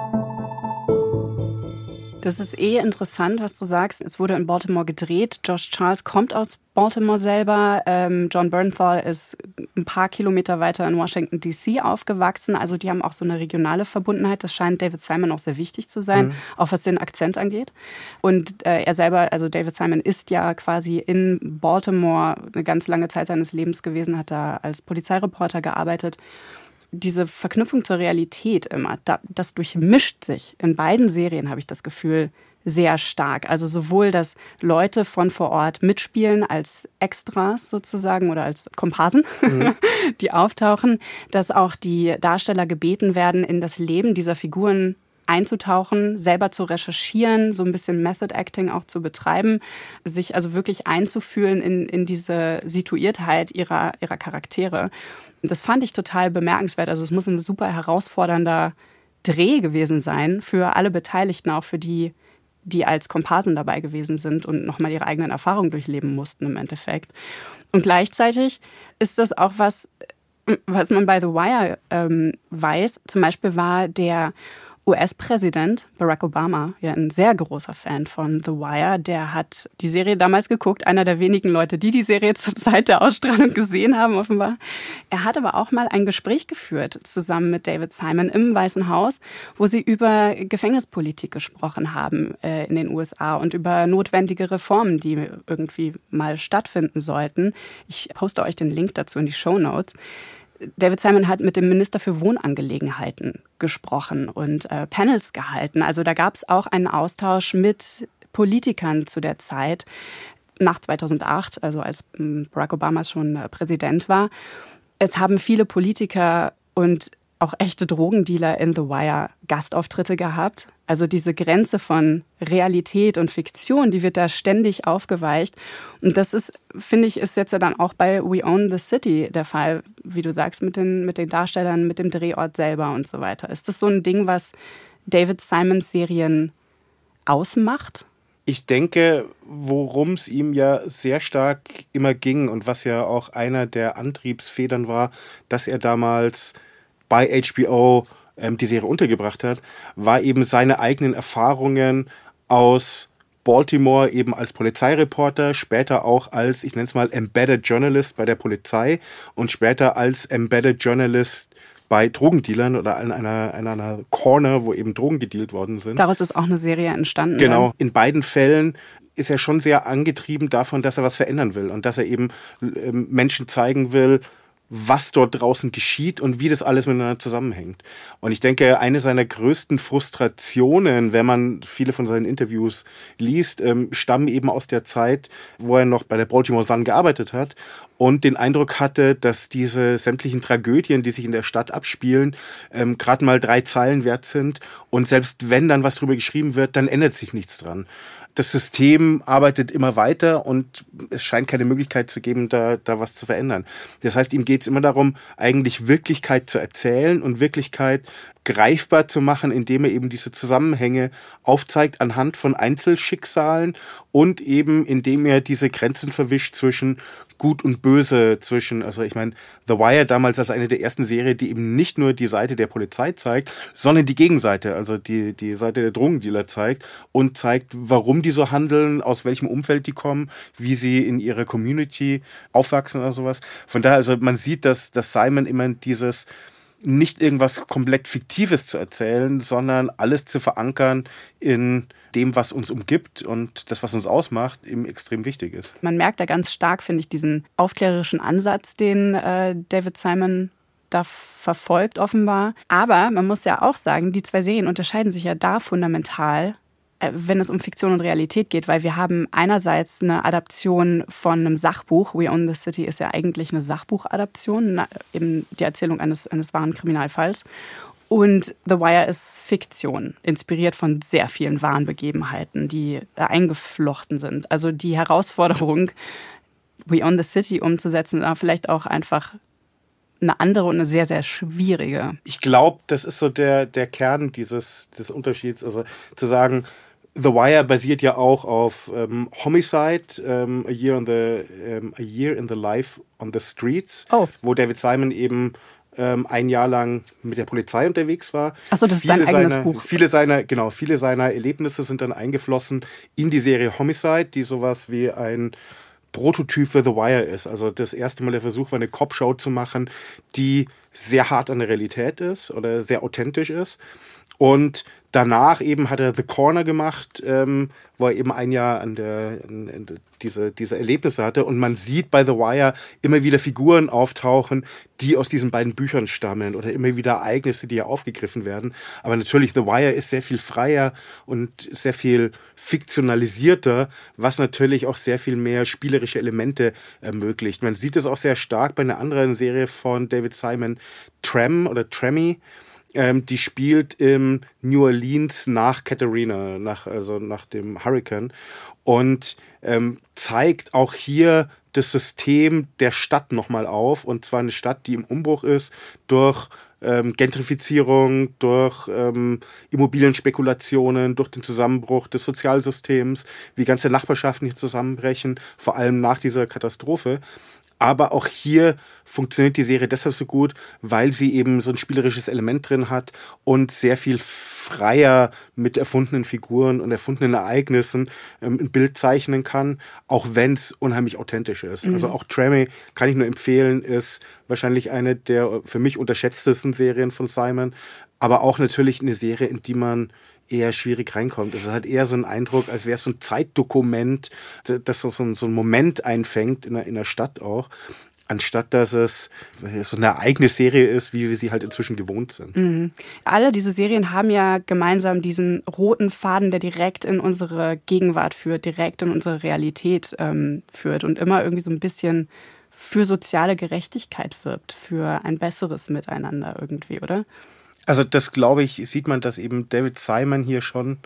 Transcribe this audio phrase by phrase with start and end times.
[2.20, 4.00] Das ist eh interessant, was du sagst.
[4.00, 5.40] Es wurde in Baltimore gedreht.
[5.44, 7.82] Josh Charles kommt aus Baltimore selber.
[7.86, 9.36] Ähm, John Bernthal ist
[9.76, 11.80] ein paar Kilometer weiter in Washington, D.C.
[11.80, 12.56] aufgewachsen.
[12.56, 14.42] Also die haben auch so eine regionale Verbundenheit.
[14.42, 16.34] Das scheint David Simon auch sehr wichtig zu sein, mhm.
[16.56, 17.72] auch was den Akzent angeht.
[18.20, 23.08] Und äh, er selber, also David Simon ist ja quasi in Baltimore eine ganz lange
[23.08, 26.16] Zeit seines Lebens gewesen, hat da als Polizeireporter gearbeitet
[26.90, 30.54] diese Verknüpfung zur Realität immer, das durchmischt sich.
[30.58, 32.30] In beiden Serien habe ich das Gefühl
[32.64, 33.48] sehr stark.
[33.48, 39.74] Also sowohl, dass Leute von vor Ort mitspielen als Extras sozusagen oder als Komparsen, mhm.
[40.20, 40.98] die auftauchen,
[41.30, 44.96] dass auch die Darsteller gebeten werden, in das Leben dieser Figuren
[45.28, 49.60] einzutauchen, selber zu recherchieren, so ein bisschen Method Acting auch zu betreiben,
[50.04, 54.90] sich also wirklich einzufühlen in, in diese Situiertheit ihrer, ihrer Charaktere.
[55.42, 56.88] Das fand ich total bemerkenswert.
[56.88, 58.72] Also es muss ein super herausfordernder
[59.22, 62.14] Dreh gewesen sein für alle Beteiligten, auch für die,
[62.64, 67.12] die als Komparsen dabei gewesen sind und nochmal ihre eigenen Erfahrungen durchleben mussten im Endeffekt.
[67.72, 68.60] Und gleichzeitig
[68.98, 69.88] ist das auch was,
[70.66, 73.00] was man bei The Wire ähm, weiß.
[73.06, 74.32] Zum Beispiel war der
[74.88, 80.16] US-Präsident Barack Obama, ja ein sehr großer Fan von The Wire, der hat die Serie
[80.16, 84.14] damals geguckt, einer der wenigen Leute, die die Serie zur Zeit der Ausstrahlung gesehen haben,
[84.14, 84.56] offenbar.
[85.10, 89.20] Er hat aber auch mal ein Gespräch geführt zusammen mit David Simon im Weißen Haus,
[89.56, 95.28] wo sie über Gefängnispolitik gesprochen haben äh, in den USA und über notwendige Reformen, die
[95.46, 97.52] irgendwie mal stattfinden sollten.
[97.88, 99.92] Ich poste euch den Link dazu in die Show Notes.
[100.76, 105.82] David Simon hat mit dem Minister für Wohnangelegenheiten gesprochen und äh, Panels gehalten.
[105.82, 109.84] Also da gab es auch einen Austausch mit Politikern zu der Zeit,
[110.60, 114.30] nach 2008, also als hm, Barack Obama schon äh, Präsident war.
[114.98, 120.66] Es haben viele Politiker und auch echte Drogendealer in The Wire Gastauftritte gehabt.
[120.88, 125.54] Also diese Grenze von Realität und Fiktion, die wird da ständig aufgeweicht.
[126.00, 129.28] Und das ist, finde ich, ist jetzt ja dann auch bei We Own the City
[129.30, 133.06] der Fall, wie du sagst, mit den, mit den Darstellern, mit dem Drehort selber und
[133.06, 133.50] so weiter.
[133.50, 134.52] Ist das so ein Ding, was
[135.04, 136.52] David Simons Serien
[137.26, 138.06] ausmacht?
[138.46, 143.66] Ich denke, worum es ihm ja sehr stark immer ging und was ja auch einer
[143.66, 145.10] der Antriebsfedern war,
[145.50, 146.54] dass er damals
[147.10, 148.06] bei HBO
[148.40, 149.62] ähm, die Serie untergebracht hat,
[149.96, 152.08] war eben seine eigenen Erfahrungen
[152.48, 153.10] aus
[153.44, 158.34] Baltimore eben als Polizeireporter, später auch als, ich nenne es mal, Embedded Journalist bei der
[158.34, 159.00] Polizei
[159.34, 161.54] und später als Embedded Journalist
[161.88, 165.98] bei Drogendealern oder in einer, in einer Corner, wo eben Drogen gedealt worden sind.
[165.98, 167.38] Daraus ist auch eine Serie entstanden.
[167.38, 167.72] Genau.
[167.78, 168.76] In beiden Fällen
[169.14, 172.28] ist er schon sehr angetrieben davon, dass er was verändern will und dass er eben
[172.60, 174.20] äh, Menschen zeigen will,
[174.70, 177.82] was dort draußen geschieht und wie das alles miteinander zusammenhängt.
[178.20, 182.84] Und ich denke, eine seiner größten Frustrationen, wenn man viele von seinen Interviews
[183.18, 187.32] liest, ähm, stammen eben aus der Zeit, wo er noch bei der Baltimore Sun gearbeitet
[187.32, 187.56] hat
[187.96, 192.36] und den Eindruck hatte, dass diese sämtlichen Tragödien, die sich in der Stadt abspielen,
[192.72, 194.60] ähm, gerade mal drei Zeilen wert sind.
[194.90, 197.86] Und selbst wenn dann was drüber geschrieben wird, dann ändert sich nichts dran
[198.38, 203.16] das System arbeitet immer weiter und es scheint keine Möglichkeit zu geben, da, da was
[203.16, 203.66] zu verändern.
[204.02, 208.04] Das heißt, ihm geht es immer darum, eigentlich Wirklichkeit zu erzählen und Wirklichkeit
[208.44, 211.10] greifbar zu machen, indem er eben diese Zusammenhänge
[211.42, 213.76] aufzeigt anhand von Einzelschicksalen
[214.12, 216.98] und eben indem er diese Grenzen verwischt zwischen
[217.38, 219.32] Gut und Böse zwischen, also ich meine,
[219.66, 222.66] The Wire damals als eine der ersten Serien, die eben nicht nur die Seite der
[222.66, 228.22] Polizei zeigt, sondern die Gegenseite, also die, die Seite der Drogendealer zeigt und zeigt, warum
[228.22, 232.22] die so handeln, aus welchem Umfeld die kommen, wie sie in ihrer Community
[232.52, 233.40] aufwachsen oder sowas.
[233.66, 236.26] Von daher, also man sieht, dass, dass Simon immer dieses,
[236.80, 241.04] nicht irgendwas komplett Fiktives zu erzählen, sondern alles zu verankern
[241.40, 245.74] in dem, was uns umgibt und das, was uns ausmacht, eben extrem wichtig ist.
[245.82, 250.50] Man merkt da ganz stark, finde ich, diesen aufklärerischen Ansatz, den äh, David Simon
[250.90, 252.54] da verfolgt offenbar.
[252.68, 256.56] Aber man muss ja auch sagen, die zwei Serien unterscheiden sich ja da fundamental
[257.00, 261.56] wenn es um Fiktion und Realität geht, weil wir haben einerseits eine Adaption von einem
[261.56, 262.14] Sachbuch.
[262.14, 264.82] We Own the City ist ja eigentlich eine Sachbuchadaption,
[265.12, 267.44] eben die Erzählung eines, eines wahren Kriminalfalls.
[268.08, 274.50] Und The Wire ist Fiktion, inspiriert von sehr vielen wahren Begebenheiten, die eingeflochten sind.
[274.50, 275.90] Also die Herausforderung,
[276.86, 279.34] We Own the City umzusetzen, war vielleicht auch einfach
[280.20, 282.16] eine andere und eine sehr, sehr schwierige.
[282.24, 285.62] Ich glaube, das ist so der, der Kern dieses des Unterschieds.
[285.62, 285.84] Also
[286.16, 286.64] zu sagen,
[287.20, 292.02] The Wire basiert ja auch auf ähm, Homicide, ähm, a, year on the, ähm, a
[292.02, 294.28] Year in the Life on the Streets, oh.
[294.42, 295.54] wo David Simon eben
[295.96, 298.54] ähm, ein Jahr lang mit der Polizei unterwegs war.
[298.70, 299.82] Achso, das viele ist sein eigenes seiner, Buch.
[299.82, 302.84] Viele seiner, genau, viele seiner Erlebnisse sind dann eingeflossen
[303.16, 305.52] in die Serie Homicide, die sowas wie ein
[306.12, 307.46] Prototyp für The Wire ist.
[307.46, 309.90] Also das erste Mal der Versuch war, eine Cop-Show zu machen,
[310.36, 313.78] die sehr hart an der Realität ist oder sehr authentisch ist.
[314.38, 318.94] Und danach eben hat er The Corner gemacht, ähm, wo er eben ein Jahr an
[318.94, 321.44] der, an, an diese, diese Erlebnisse hatte.
[321.44, 324.64] Und man sieht bei The Wire immer wieder Figuren auftauchen,
[325.00, 328.74] die aus diesen beiden Büchern stammen oder immer wieder Ereignisse, die ja aufgegriffen werden.
[329.02, 330.92] Aber natürlich, The Wire ist sehr viel freier
[331.26, 337.64] und sehr viel fiktionalisierter, was natürlich auch sehr viel mehr spielerische Elemente ermöglicht.
[337.64, 340.78] Man sieht es auch sehr stark bei einer anderen Serie von David Simon,
[341.22, 342.38] Tram oder Trammy
[342.94, 348.32] ähm, die spielt im New Orleans nach Katharina, nach, also nach dem Hurricane.
[348.84, 354.04] Und ähm, zeigt auch hier das System der Stadt nochmal auf.
[354.04, 355.72] Und zwar eine Stadt, die im Umbruch ist
[356.06, 356.48] durch
[356.80, 365.40] ähm, Gentrifizierung, durch ähm, Immobilienspekulationen, durch den Zusammenbruch des Sozialsystems, wie ganze Nachbarschaften hier zusammenbrechen,
[365.56, 367.20] vor allem nach dieser Katastrophe.
[367.78, 372.28] Aber auch hier funktioniert die Serie deshalb so gut, weil sie eben so ein spielerisches
[372.28, 373.12] Element drin hat
[373.44, 378.10] und sehr viel freier mit erfundenen Figuren und erfundenen Ereignissen
[378.42, 381.86] ähm, ein Bild zeichnen kann, auch wenn es unheimlich authentisch ist.
[381.86, 381.94] Mhm.
[381.94, 387.10] Also auch Tremé kann ich nur empfehlen, ist wahrscheinlich eine der für mich unterschätztesten Serien
[387.10, 387.74] von Simon,
[388.18, 390.12] aber auch natürlich eine Serie, in die man
[390.48, 391.54] eher schwierig reinkommt.
[391.54, 394.30] Es hat eher so einen Eindruck, als wäre es so ein Zeitdokument,
[394.64, 397.68] das so ein, so ein Moment einfängt in der, in der Stadt auch
[398.28, 399.30] anstatt dass es
[399.82, 402.56] so eine eigene Serie ist, wie wir sie halt inzwischen gewohnt sind.
[402.56, 402.92] Mhm.
[403.24, 408.64] Alle diese Serien haben ja gemeinsam diesen roten Faden, der direkt in unsere Gegenwart führt,
[408.64, 412.28] direkt in unsere Realität ähm, führt und immer irgendwie so ein bisschen
[412.70, 417.24] für soziale Gerechtigkeit wirbt, für ein besseres Miteinander irgendwie, oder?
[417.88, 420.98] Also das glaube ich, sieht man, dass eben David Simon hier schon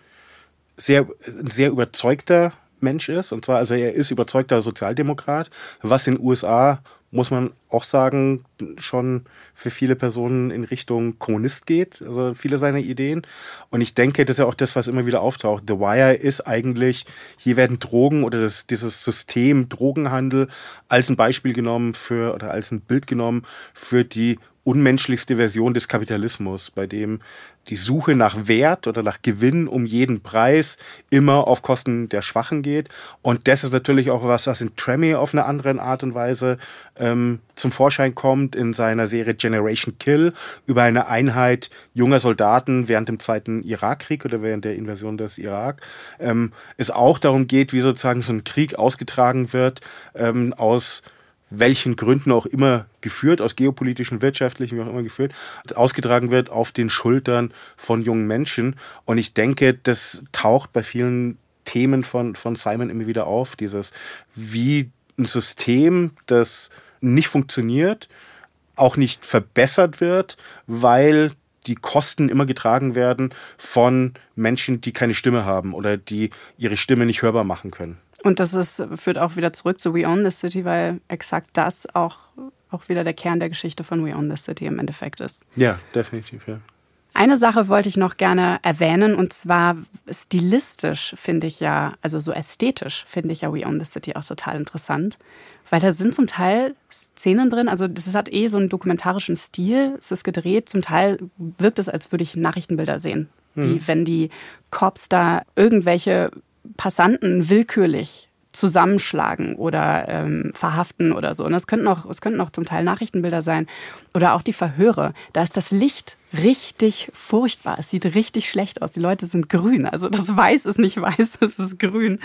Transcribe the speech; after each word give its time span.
sehr, 0.76 1.06
sehr 1.44 1.70
überzeugter 1.70 2.52
Mensch 2.80 3.08
ist. 3.08 3.30
Und 3.30 3.44
zwar, 3.44 3.58
also 3.58 3.74
er 3.74 3.92
ist 3.92 4.10
überzeugter 4.10 4.60
Sozialdemokrat, 4.62 5.48
was 5.80 6.08
in 6.08 6.16
den 6.16 6.24
USA, 6.24 6.82
muss 7.12 7.30
man 7.30 7.52
auch 7.68 7.84
sagen, 7.84 8.42
schon 8.78 9.26
für 9.54 9.70
viele 9.70 9.94
Personen 9.94 10.50
in 10.50 10.64
Richtung 10.64 11.20
Kommunist 11.20 11.66
geht. 11.66 12.02
Also 12.02 12.34
viele 12.34 12.58
seiner 12.58 12.78
Ideen. 12.78 13.22
Und 13.70 13.80
ich 13.80 13.94
denke, 13.94 14.24
das 14.24 14.34
ist 14.34 14.40
ja 14.40 14.46
auch 14.46 14.54
das, 14.54 14.74
was 14.74 14.88
immer 14.88 15.06
wieder 15.06 15.20
auftaucht. 15.20 15.64
The 15.68 15.78
Wire 15.78 16.14
ist 16.14 16.40
eigentlich, 16.48 17.06
hier 17.36 17.56
werden 17.56 17.78
Drogen 17.78 18.24
oder 18.24 18.40
das, 18.40 18.66
dieses 18.66 19.04
System 19.04 19.68
Drogenhandel 19.68 20.48
als 20.88 21.08
ein 21.10 21.16
Beispiel 21.16 21.52
genommen 21.52 21.94
für 21.94 22.34
oder 22.34 22.50
als 22.50 22.72
ein 22.72 22.80
Bild 22.80 23.06
genommen 23.06 23.46
für 23.72 24.04
die 24.04 24.40
unmenschlichste 24.64 25.36
Version 25.36 25.74
des 25.74 25.88
Kapitalismus, 25.88 26.70
bei 26.70 26.86
dem 26.86 27.20
die 27.68 27.76
Suche 27.76 28.14
nach 28.14 28.48
Wert 28.48 28.86
oder 28.86 29.02
nach 29.02 29.22
Gewinn 29.22 29.68
um 29.68 29.86
jeden 29.86 30.20
Preis 30.20 30.78
immer 31.10 31.46
auf 31.46 31.62
Kosten 31.62 32.08
der 32.08 32.22
Schwachen 32.22 32.62
geht. 32.62 32.88
Und 33.22 33.46
das 33.46 33.64
ist 33.64 33.72
natürlich 33.72 34.10
auch 34.10 34.24
was, 34.24 34.46
was 34.46 34.60
in 34.60 34.74
Tremmy 34.76 35.14
auf 35.14 35.32
eine 35.32 35.44
andere 35.44 35.80
Art 35.80 36.02
und 36.02 36.14
Weise 36.14 36.58
ähm, 36.96 37.40
zum 37.54 37.70
Vorschein 37.70 38.14
kommt 38.14 38.56
in 38.56 38.72
seiner 38.72 39.06
Serie 39.06 39.34
Generation 39.34 39.96
Kill 39.98 40.32
über 40.66 40.82
eine 40.82 41.06
Einheit 41.06 41.70
junger 41.94 42.18
Soldaten 42.18 42.88
während 42.88 43.08
dem 43.08 43.20
Zweiten 43.20 43.62
Irakkrieg 43.62 44.24
oder 44.24 44.42
während 44.42 44.64
der 44.64 44.74
Invasion 44.74 45.16
des 45.16 45.38
Irak. 45.38 45.80
Ähm, 46.18 46.52
es 46.76 46.90
auch 46.90 47.18
darum 47.18 47.46
geht, 47.46 47.72
wie 47.72 47.80
sozusagen 47.80 48.22
so 48.22 48.32
ein 48.32 48.44
Krieg 48.44 48.76
ausgetragen 48.76 49.52
wird 49.52 49.80
ähm, 50.14 50.52
aus 50.52 51.02
welchen 51.54 51.96
Gründen 51.96 52.32
auch 52.32 52.46
immer 52.46 52.86
geführt, 53.00 53.40
aus 53.40 53.56
geopolitischen, 53.56 54.22
wirtschaftlichen, 54.22 54.78
wie 54.78 54.82
auch 54.82 54.88
immer 54.88 55.02
geführt, 55.02 55.32
ausgetragen 55.74 56.30
wird 56.30 56.50
auf 56.50 56.72
den 56.72 56.88
Schultern 56.88 57.52
von 57.76 58.02
jungen 58.02 58.26
Menschen. 58.26 58.76
Und 59.04 59.18
ich 59.18 59.34
denke, 59.34 59.74
das 59.74 60.24
taucht 60.32 60.72
bei 60.72 60.82
vielen 60.82 61.36
Themen 61.64 62.04
von, 62.04 62.34
von 62.34 62.56
Simon 62.56 62.90
immer 62.90 63.06
wieder 63.06 63.26
auf, 63.26 63.54
dieses, 63.54 63.92
wie 64.34 64.90
ein 65.18 65.26
System, 65.26 66.12
das 66.26 66.70
nicht 67.00 67.28
funktioniert, 67.28 68.08
auch 68.74 68.96
nicht 68.96 69.26
verbessert 69.26 70.00
wird, 70.00 70.36
weil 70.66 71.32
die 71.66 71.74
Kosten 71.74 72.28
immer 72.28 72.46
getragen 72.46 72.94
werden 72.94 73.32
von 73.58 74.14
Menschen, 74.34 74.80
die 74.80 74.92
keine 74.92 75.14
Stimme 75.14 75.44
haben 75.44 75.74
oder 75.74 75.96
die 75.96 76.30
ihre 76.56 76.76
Stimme 76.76 77.06
nicht 77.06 77.22
hörbar 77.22 77.44
machen 77.44 77.70
können. 77.70 77.98
Und 78.22 78.40
das 78.40 78.54
ist, 78.54 78.82
führt 78.96 79.18
auch 79.18 79.36
wieder 79.36 79.52
zurück 79.52 79.80
zu 79.80 79.94
We 79.94 80.06
Own 80.06 80.24
the 80.24 80.30
City, 80.30 80.64
weil 80.64 81.00
exakt 81.08 81.50
das 81.54 81.92
auch, 81.94 82.16
auch 82.70 82.88
wieder 82.88 83.04
der 83.04 83.14
Kern 83.14 83.40
der 83.40 83.48
Geschichte 83.48 83.84
von 83.84 84.04
We 84.04 84.14
Own 84.14 84.30
the 84.30 84.36
City 84.36 84.66
im 84.66 84.78
Endeffekt 84.78 85.20
ist. 85.20 85.42
Ja, 85.56 85.78
definitiv, 85.94 86.46
ja. 86.46 86.60
Eine 87.14 87.36
Sache 87.36 87.68
wollte 87.68 87.90
ich 87.90 87.98
noch 87.98 88.16
gerne 88.16 88.58
erwähnen 88.62 89.14
und 89.14 89.34
zwar 89.34 89.76
stilistisch 90.10 91.14
finde 91.18 91.46
ich 91.46 91.60
ja, 91.60 91.92
also 92.00 92.20
so 92.20 92.32
ästhetisch 92.32 93.04
finde 93.06 93.32
ich 93.32 93.42
ja 93.42 93.52
We 93.52 93.66
Own 93.66 93.78
the 93.78 93.84
City 93.84 94.14
auch 94.16 94.24
total 94.24 94.56
interessant, 94.56 95.18
weil 95.68 95.80
da 95.80 95.92
sind 95.92 96.14
zum 96.14 96.26
Teil 96.26 96.74
Szenen 96.90 97.50
drin, 97.50 97.68
also 97.68 97.86
das 97.86 98.14
hat 98.14 98.32
eh 98.32 98.48
so 98.48 98.56
einen 98.56 98.70
dokumentarischen 98.70 99.36
Stil, 99.36 99.94
es 99.98 100.10
ist 100.10 100.24
gedreht, 100.24 100.70
zum 100.70 100.80
Teil 100.80 101.18
wirkt 101.36 101.78
es, 101.78 101.90
als 101.90 102.12
würde 102.12 102.24
ich 102.24 102.34
Nachrichtenbilder 102.34 102.98
sehen, 102.98 103.28
hm. 103.56 103.64
wie 103.74 103.86
wenn 103.86 104.06
die 104.06 104.30
Cops 104.70 105.10
da 105.10 105.42
irgendwelche 105.54 106.30
Passanten 106.76 107.48
willkürlich 107.48 108.28
zusammenschlagen 108.52 109.56
oder 109.56 110.08
ähm, 110.08 110.52
verhaften 110.54 111.12
oder 111.12 111.32
so. 111.34 111.44
Und 111.44 111.52
das 111.52 111.66
könnten 111.66 111.88
auch, 111.88 112.04
es 112.04 112.20
könnten 112.20 112.40
auch 112.40 112.50
zum 112.50 112.64
Teil 112.64 112.84
Nachrichtenbilder 112.84 113.40
sein 113.40 113.66
oder 114.12 114.34
auch 114.34 114.42
die 114.42 114.52
Verhöre. 114.52 115.14
Da 115.32 115.42
ist 115.42 115.56
das 115.56 115.70
Licht 115.70 116.18
richtig 116.36 117.10
furchtbar. 117.14 117.76
Es 117.78 117.90
sieht 117.90 118.04
richtig 118.14 118.48
schlecht 118.50 118.82
aus. 118.82 118.92
Die 118.92 119.00
Leute 119.00 119.26
sind 119.26 119.48
grün. 119.48 119.86
Also 119.86 120.08
das 120.08 120.36
Weiß 120.36 120.66
ist 120.66 120.78
nicht 120.78 121.00
weiß, 121.00 121.38
es 121.40 121.58
ist 121.58 121.78
grün. 121.78 122.20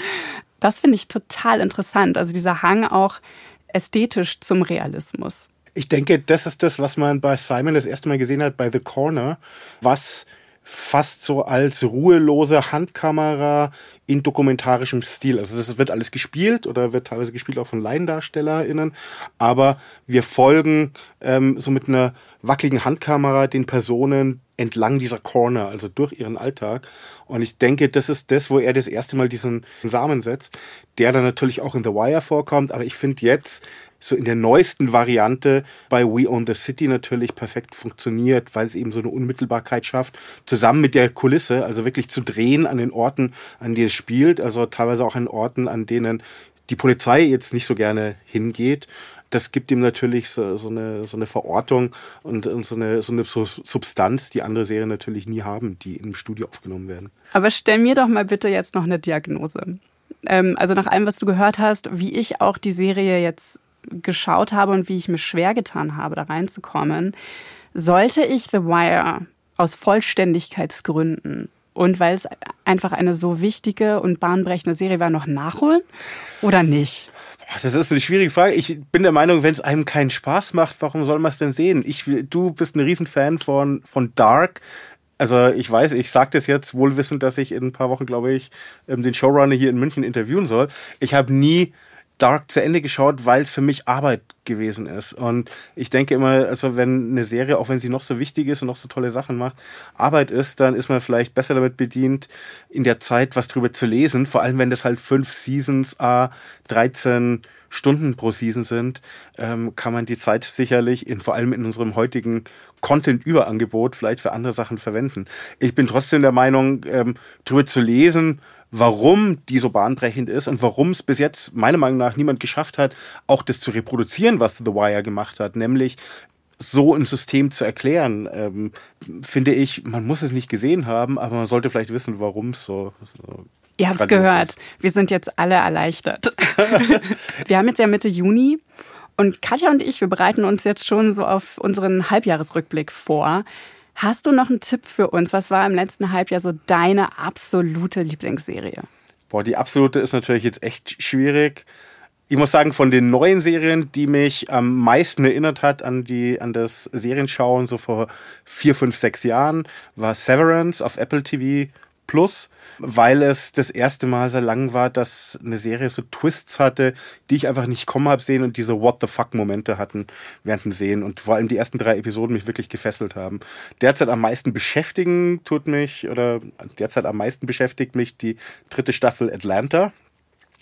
Das 0.59 0.79
finde 0.79 0.95
ich 0.95 1.07
total 1.07 1.61
interessant. 1.61 2.17
Also 2.17 2.33
dieser 2.33 2.61
Hang 2.61 2.83
auch 2.83 3.19
ästhetisch 3.67 4.39
zum 4.41 4.61
Realismus. 4.61 5.47
Ich 5.73 5.87
denke, 5.87 6.19
das 6.19 6.45
ist 6.45 6.63
das, 6.63 6.79
was 6.79 6.97
man 6.97 7.21
bei 7.21 7.37
Simon 7.37 7.75
das 7.75 7.85
erste 7.85 8.09
Mal 8.09 8.17
gesehen 8.17 8.41
hat 8.41 8.57
bei 8.57 8.71
The 8.71 8.79
Corner, 8.79 9.37
was 9.81 10.25
fast 10.69 11.23
so 11.23 11.43
als 11.43 11.81
ruhelose 11.81 12.73
Handkamera 12.73 13.71
in 14.05 14.21
dokumentarischem 14.21 15.01
Stil. 15.01 15.39
Also 15.39 15.55
das 15.55 15.77
wird 15.77 15.91
alles 15.91 16.11
gespielt 16.11 16.67
oder 16.67 16.91
wird 16.91 17.07
teilweise 17.07 17.31
gespielt 17.31 17.57
auch 17.57 17.67
von 17.67 17.79
LaiendarstellerInnen, 17.79 18.93
aber 19.37 19.79
wir 20.07 20.23
folgen 20.23 20.91
ähm, 21.21 21.57
so 21.57 21.71
mit 21.71 21.87
einer 21.87 22.13
wackeligen 22.41 22.83
Handkamera 22.83 23.47
den 23.47 23.65
Personen 23.65 24.41
entlang 24.57 24.99
dieser 24.99 25.19
Corner, 25.19 25.69
also 25.69 25.87
durch 25.87 26.19
ihren 26.19 26.37
Alltag. 26.37 26.85
Und 27.27 27.41
ich 27.43 27.57
denke, 27.57 27.87
das 27.87 28.09
ist 28.09 28.31
das, 28.31 28.49
wo 28.49 28.59
er 28.59 28.73
das 28.73 28.87
erste 28.87 29.15
Mal 29.15 29.29
diesen 29.29 29.65
Samen 29.83 30.21
setzt, 30.21 30.57
der 30.97 31.13
dann 31.13 31.23
natürlich 31.23 31.61
auch 31.61 31.75
in 31.75 31.83
The 31.83 31.91
Wire 31.91 32.21
vorkommt. 32.21 32.73
Aber 32.73 32.83
ich 32.83 32.95
finde 32.95 33.25
jetzt 33.25 33.65
so 33.99 34.15
in 34.15 34.25
der 34.25 34.35
neuesten 34.35 34.93
Variante 34.93 35.63
bei 35.89 36.03
We 36.03 36.29
Own 36.29 36.45
the 36.45 36.53
City 36.53 36.87
natürlich 36.87 37.35
perfekt 37.35 37.75
funktioniert, 37.75 38.55
weil 38.55 38.65
es 38.65 38.75
eben 38.75 38.91
so 38.91 38.99
eine 38.99 39.09
Unmittelbarkeit 39.09 39.85
schafft, 39.85 40.17
zusammen 40.45 40.81
mit 40.81 40.95
der 40.95 41.09
Kulisse, 41.09 41.65
also 41.65 41.85
wirklich 41.85 42.09
zu 42.09 42.21
drehen 42.21 42.67
an 42.67 42.77
den 42.77 42.91
Orten, 42.91 43.33
an 43.59 43.75
denen 43.75 43.87
es 43.87 43.93
spielt, 43.93 44.39
also 44.39 44.65
teilweise 44.65 45.03
auch 45.03 45.15
an 45.15 45.27
Orten, 45.27 45.67
an 45.67 45.85
denen 45.85 46.21
die 46.69 46.75
Polizei 46.75 47.21
jetzt 47.21 47.53
nicht 47.53 47.65
so 47.65 47.75
gerne 47.75 48.15
hingeht. 48.25 48.87
Das 49.29 49.51
gibt 49.51 49.71
ihm 49.71 49.81
natürlich 49.81 50.29
so, 50.29 50.55
so, 50.55 50.69
eine, 50.69 51.05
so 51.05 51.17
eine 51.17 51.25
Verortung 51.25 51.91
und, 52.23 52.47
und 52.47 52.65
so, 52.65 52.75
eine, 52.75 53.01
so 53.01 53.11
eine 53.11 53.25
Substanz, 53.25 54.29
die 54.29 54.41
andere 54.41 54.65
Serien 54.65 54.87
natürlich 54.87 55.27
nie 55.27 55.41
haben, 55.41 55.77
die 55.79 55.97
im 55.97 56.15
Studio 56.15 56.47
aufgenommen 56.47 56.87
werden. 56.87 57.09
Aber 57.33 57.49
stell 57.49 57.79
mir 57.79 57.95
doch 57.95 58.07
mal 58.07 58.23
bitte 58.23 58.47
jetzt 58.47 58.73
noch 58.73 58.83
eine 58.83 58.99
Diagnose. 58.99 59.79
Ähm, 60.25 60.55
also 60.57 60.73
nach 60.73 60.87
allem, 60.87 61.05
was 61.05 61.17
du 61.17 61.25
gehört 61.25 61.59
hast, 61.59 61.89
wie 61.91 62.15
ich 62.15 62.39
auch 62.39 62.57
die 62.57 62.71
Serie 62.71 63.21
jetzt 63.21 63.59
geschaut 63.89 64.53
habe 64.53 64.71
und 64.71 64.89
wie 64.89 64.97
ich 64.97 65.07
mir 65.07 65.17
schwer 65.17 65.53
getan 65.53 65.97
habe, 65.97 66.15
da 66.15 66.23
reinzukommen, 66.23 67.15
sollte 67.73 68.23
ich 68.23 68.45
The 68.45 68.63
Wire 68.63 69.25
aus 69.57 69.75
Vollständigkeitsgründen 69.75 71.49
und 71.73 71.99
weil 71.99 72.15
es 72.15 72.27
einfach 72.65 72.91
eine 72.91 73.13
so 73.13 73.39
wichtige 73.39 73.99
und 74.01 74.19
bahnbrechende 74.19 74.75
Serie 74.75 74.99
war, 74.99 75.09
noch 75.09 75.27
nachholen 75.27 75.81
oder 76.41 76.63
nicht? 76.63 77.09
Das 77.61 77.73
ist 77.73 77.91
eine 77.91 78.01
schwierige 78.01 78.29
Frage. 78.29 78.53
Ich 78.55 78.79
bin 78.91 79.03
der 79.03 79.11
Meinung, 79.11 79.41
wenn 79.41 79.53
es 79.53 79.61
einem 79.61 79.85
keinen 79.85 80.09
Spaß 80.09 80.53
macht, 80.53 80.75
warum 80.79 81.05
soll 81.05 81.19
man 81.19 81.31
es 81.31 81.37
denn 81.37 81.53
sehen? 81.53 81.83
Ich, 81.85 82.03
du 82.29 82.51
bist 82.51 82.75
ein 82.75 82.81
Riesenfan 82.81 83.39
von, 83.39 83.81
von 83.85 84.11
Dark. 84.15 84.61
Also 85.17 85.47
ich 85.49 85.69
weiß, 85.71 85.93
ich 85.93 86.11
sage 86.11 86.31
das 86.33 86.45
jetzt 86.47 86.73
wohlwissend, 86.73 87.23
dass 87.23 87.37
ich 87.37 87.51
in 87.51 87.67
ein 87.67 87.71
paar 87.71 87.89
Wochen, 87.89 88.05
glaube 88.05 88.33
ich, 88.33 88.51
ähm, 88.87 89.01
den 89.01 89.13
Showrunner 89.13 89.55
hier 89.55 89.69
in 89.69 89.79
München 89.79 90.03
interviewen 90.03 90.45
soll. 90.45 90.67
Ich 90.99 91.13
habe 91.13 91.33
nie 91.33 91.73
Dark 92.17 92.49
zu 92.51 92.61
Ende 92.61 92.81
geschaut, 92.81 93.25
weil 93.25 93.41
es 93.41 93.51
für 93.51 93.61
mich 93.61 93.87
Arbeit 93.87 94.21
gewesen 94.45 94.87
ist. 94.87 95.13
Und 95.13 95.51
ich 95.75 95.89
denke 95.89 96.15
immer, 96.15 96.47
also 96.47 96.75
wenn 96.75 97.11
eine 97.11 97.23
Serie, 97.23 97.57
auch 97.57 97.69
wenn 97.69 97.79
sie 97.79 97.89
noch 97.89 98.03
so 98.03 98.19
wichtig 98.19 98.47
ist 98.47 98.61
und 98.61 98.67
noch 98.67 98.75
so 98.75 98.87
tolle 98.87 99.11
Sachen 99.11 99.37
macht, 99.37 99.55
Arbeit 99.95 100.31
ist, 100.31 100.59
dann 100.59 100.75
ist 100.75 100.89
man 100.89 100.99
vielleicht 100.99 101.35
besser 101.35 101.53
damit 101.53 101.77
bedient, 101.77 102.27
in 102.69 102.83
der 102.83 102.99
Zeit 102.99 103.35
was 103.35 103.47
drüber 103.47 103.71
zu 103.71 103.85
lesen. 103.85 104.25
Vor 104.25 104.41
allem, 104.41 104.57
wenn 104.57 104.69
das 104.69 104.85
halt 104.85 104.99
fünf 104.99 105.31
Seasons, 105.31 105.99
a 105.99 106.31
13 106.69 107.43
Stunden 107.69 108.15
pro 108.15 108.31
Season 108.31 108.63
sind, 108.63 109.01
ähm, 109.37 109.75
kann 109.75 109.93
man 109.93 110.05
die 110.05 110.17
Zeit 110.17 110.43
sicherlich 110.45 111.07
in, 111.07 111.19
vor 111.19 111.35
allem 111.35 111.53
in 111.53 111.65
unserem 111.65 111.95
heutigen 111.95 112.45
Content-Überangebot 112.81 113.95
vielleicht 113.95 114.21
für 114.21 114.31
andere 114.31 114.53
Sachen 114.53 114.77
verwenden. 114.77 115.25
Ich 115.59 115.75
bin 115.75 115.87
trotzdem 115.87 116.21
der 116.21 116.31
Meinung, 116.31 116.85
ähm, 116.85 117.15
drüber 117.45 117.65
zu 117.65 117.81
lesen, 117.81 118.39
warum 118.71 119.45
die 119.47 119.59
so 119.59 119.69
bahnbrechend 119.69 120.29
ist 120.29 120.47
und 120.47 120.61
warum 120.61 120.91
es 120.91 121.03
bis 121.03 121.19
jetzt 121.19 121.55
meiner 121.55 121.77
Meinung 121.77 121.97
nach 121.97 122.17
niemand 122.17 122.39
geschafft 122.39 122.77
hat, 122.77 122.95
auch 123.25 123.41
das 123.41 123.59
zu 123.59 123.71
reproduzieren, 123.71 124.39
was 124.39 124.57
The 124.57 124.65
Wire 124.65 125.03
gemacht 125.03 125.39
hat, 125.39 125.55
nämlich 125.55 125.97
so 126.59 126.95
ein 126.95 127.05
System 127.05 127.51
zu 127.51 127.65
erklären, 127.65 128.27
ähm, 128.31 128.71
finde 129.21 129.53
ich, 129.53 129.83
man 129.83 130.07
muss 130.07 130.23
es 130.23 130.31
nicht 130.31 130.49
gesehen 130.49 130.85
haben, 130.87 131.19
aber 131.19 131.35
man 131.35 131.45
sollte 131.45 131.69
vielleicht 131.69 131.93
wissen, 131.93 132.19
warum 132.19 132.49
es 132.49 132.65
so, 132.65 132.93
so 133.25 133.45
Ihr 133.77 133.89
habt 133.89 134.01
es 134.01 134.07
gehört. 134.07 134.55
Wir 134.79 134.89
sind 134.89 135.11
jetzt 135.11 135.37
alle 135.37 135.53
erleichtert. 135.53 136.33
wir 137.47 137.57
haben 137.57 137.67
jetzt 137.67 137.77
ja 137.77 137.85
Mitte 137.85 138.07
Juni 138.07 138.59
und 139.17 139.41
Katja 139.43 139.69
und 139.69 139.83
ich, 139.83 140.01
wir 140.01 140.07
bereiten 140.07 140.45
uns 140.45 140.63
jetzt 140.63 140.87
schon 140.87 141.13
so 141.13 141.25
auf 141.25 141.59
unseren 141.59 142.09
Halbjahresrückblick 142.09 142.91
vor. 142.91 143.45
Hast 143.97 144.27
du 144.27 144.31
noch 144.31 144.51
einen 144.51 144.59
Tipp 144.59 144.85
für 144.85 145.09
uns? 145.09 145.33
Was 145.33 145.49
war 145.49 145.65
im 145.65 145.73
letzten 145.73 146.11
Halbjahr 146.11 146.39
so 146.39 146.53
deine 146.67 147.17
absolute 147.17 148.03
Lieblingsserie? 148.03 148.83
Boah, 149.27 149.43
die 149.43 149.57
absolute 149.57 149.99
ist 149.99 150.13
natürlich 150.13 150.43
jetzt 150.43 150.61
echt 150.61 151.01
schwierig. 151.01 151.65
Ich 152.27 152.37
muss 152.37 152.51
sagen, 152.51 152.73
von 152.73 152.91
den 152.91 153.09
neuen 153.09 153.41
Serien, 153.41 153.91
die 153.91 154.05
mich 154.05 154.51
am 154.53 154.77
meisten 154.77 155.25
erinnert 155.25 155.63
hat 155.63 155.81
an 155.81 156.03
die, 156.03 156.39
an 156.39 156.53
das 156.53 156.83
Serienschauen 156.83 157.65
so 157.65 157.77
vor 157.79 158.07
vier, 158.45 158.75
fünf, 158.75 158.95
sechs 158.95 159.23
Jahren, 159.23 159.67
war 159.95 160.13
Severance 160.13 160.83
auf 160.83 160.97
Apple 160.97 161.23
TV 161.23 161.71
Plus 162.07 162.49
weil 162.79 163.21
es 163.21 163.51
das 163.51 163.69
erste 163.69 164.07
Mal 164.07 164.29
so 164.29 164.39
lang 164.39 164.73
war, 164.73 164.89
dass 164.89 165.39
eine 165.43 165.57
Serie 165.57 165.89
so 165.89 166.01
Twists 166.03 166.59
hatte, 166.59 166.93
die 167.29 167.35
ich 167.35 167.47
einfach 167.47 167.65
nicht 167.65 167.85
kommen 167.85 168.07
habe 168.07 168.21
sehen 168.21 168.43
und 168.43 168.57
diese 168.57 168.79
What 168.79 168.97
the 169.01 169.07
fuck 169.07 169.33
Momente 169.33 169.77
hatten 169.77 170.07
während 170.43 170.65
dem 170.65 170.71
Sehen 170.71 171.03
und 171.03 171.19
vor 171.19 171.35
allem 171.35 171.47
die 171.47 171.57
ersten 171.57 171.77
drei 171.77 171.97
Episoden 171.97 172.33
mich 172.33 172.47
wirklich 172.47 172.69
gefesselt 172.69 173.15
haben. 173.15 173.39
Derzeit 173.81 174.09
am 174.09 174.21
meisten 174.21 174.53
beschäftigen 174.53 175.41
tut 175.43 175.67
mich 175.67 176.07
oder 176.07 176.41
derzeit 176.79 177.05
am 177.05 177.17
meisten 177.17 177.45
beschäftigt 177.45 177.95
mich 177.95 178.17
die 178.17 178.37
dritte 178.69 178.93
Staffel 178.93 179.33
Atlanta, 179.33 179.91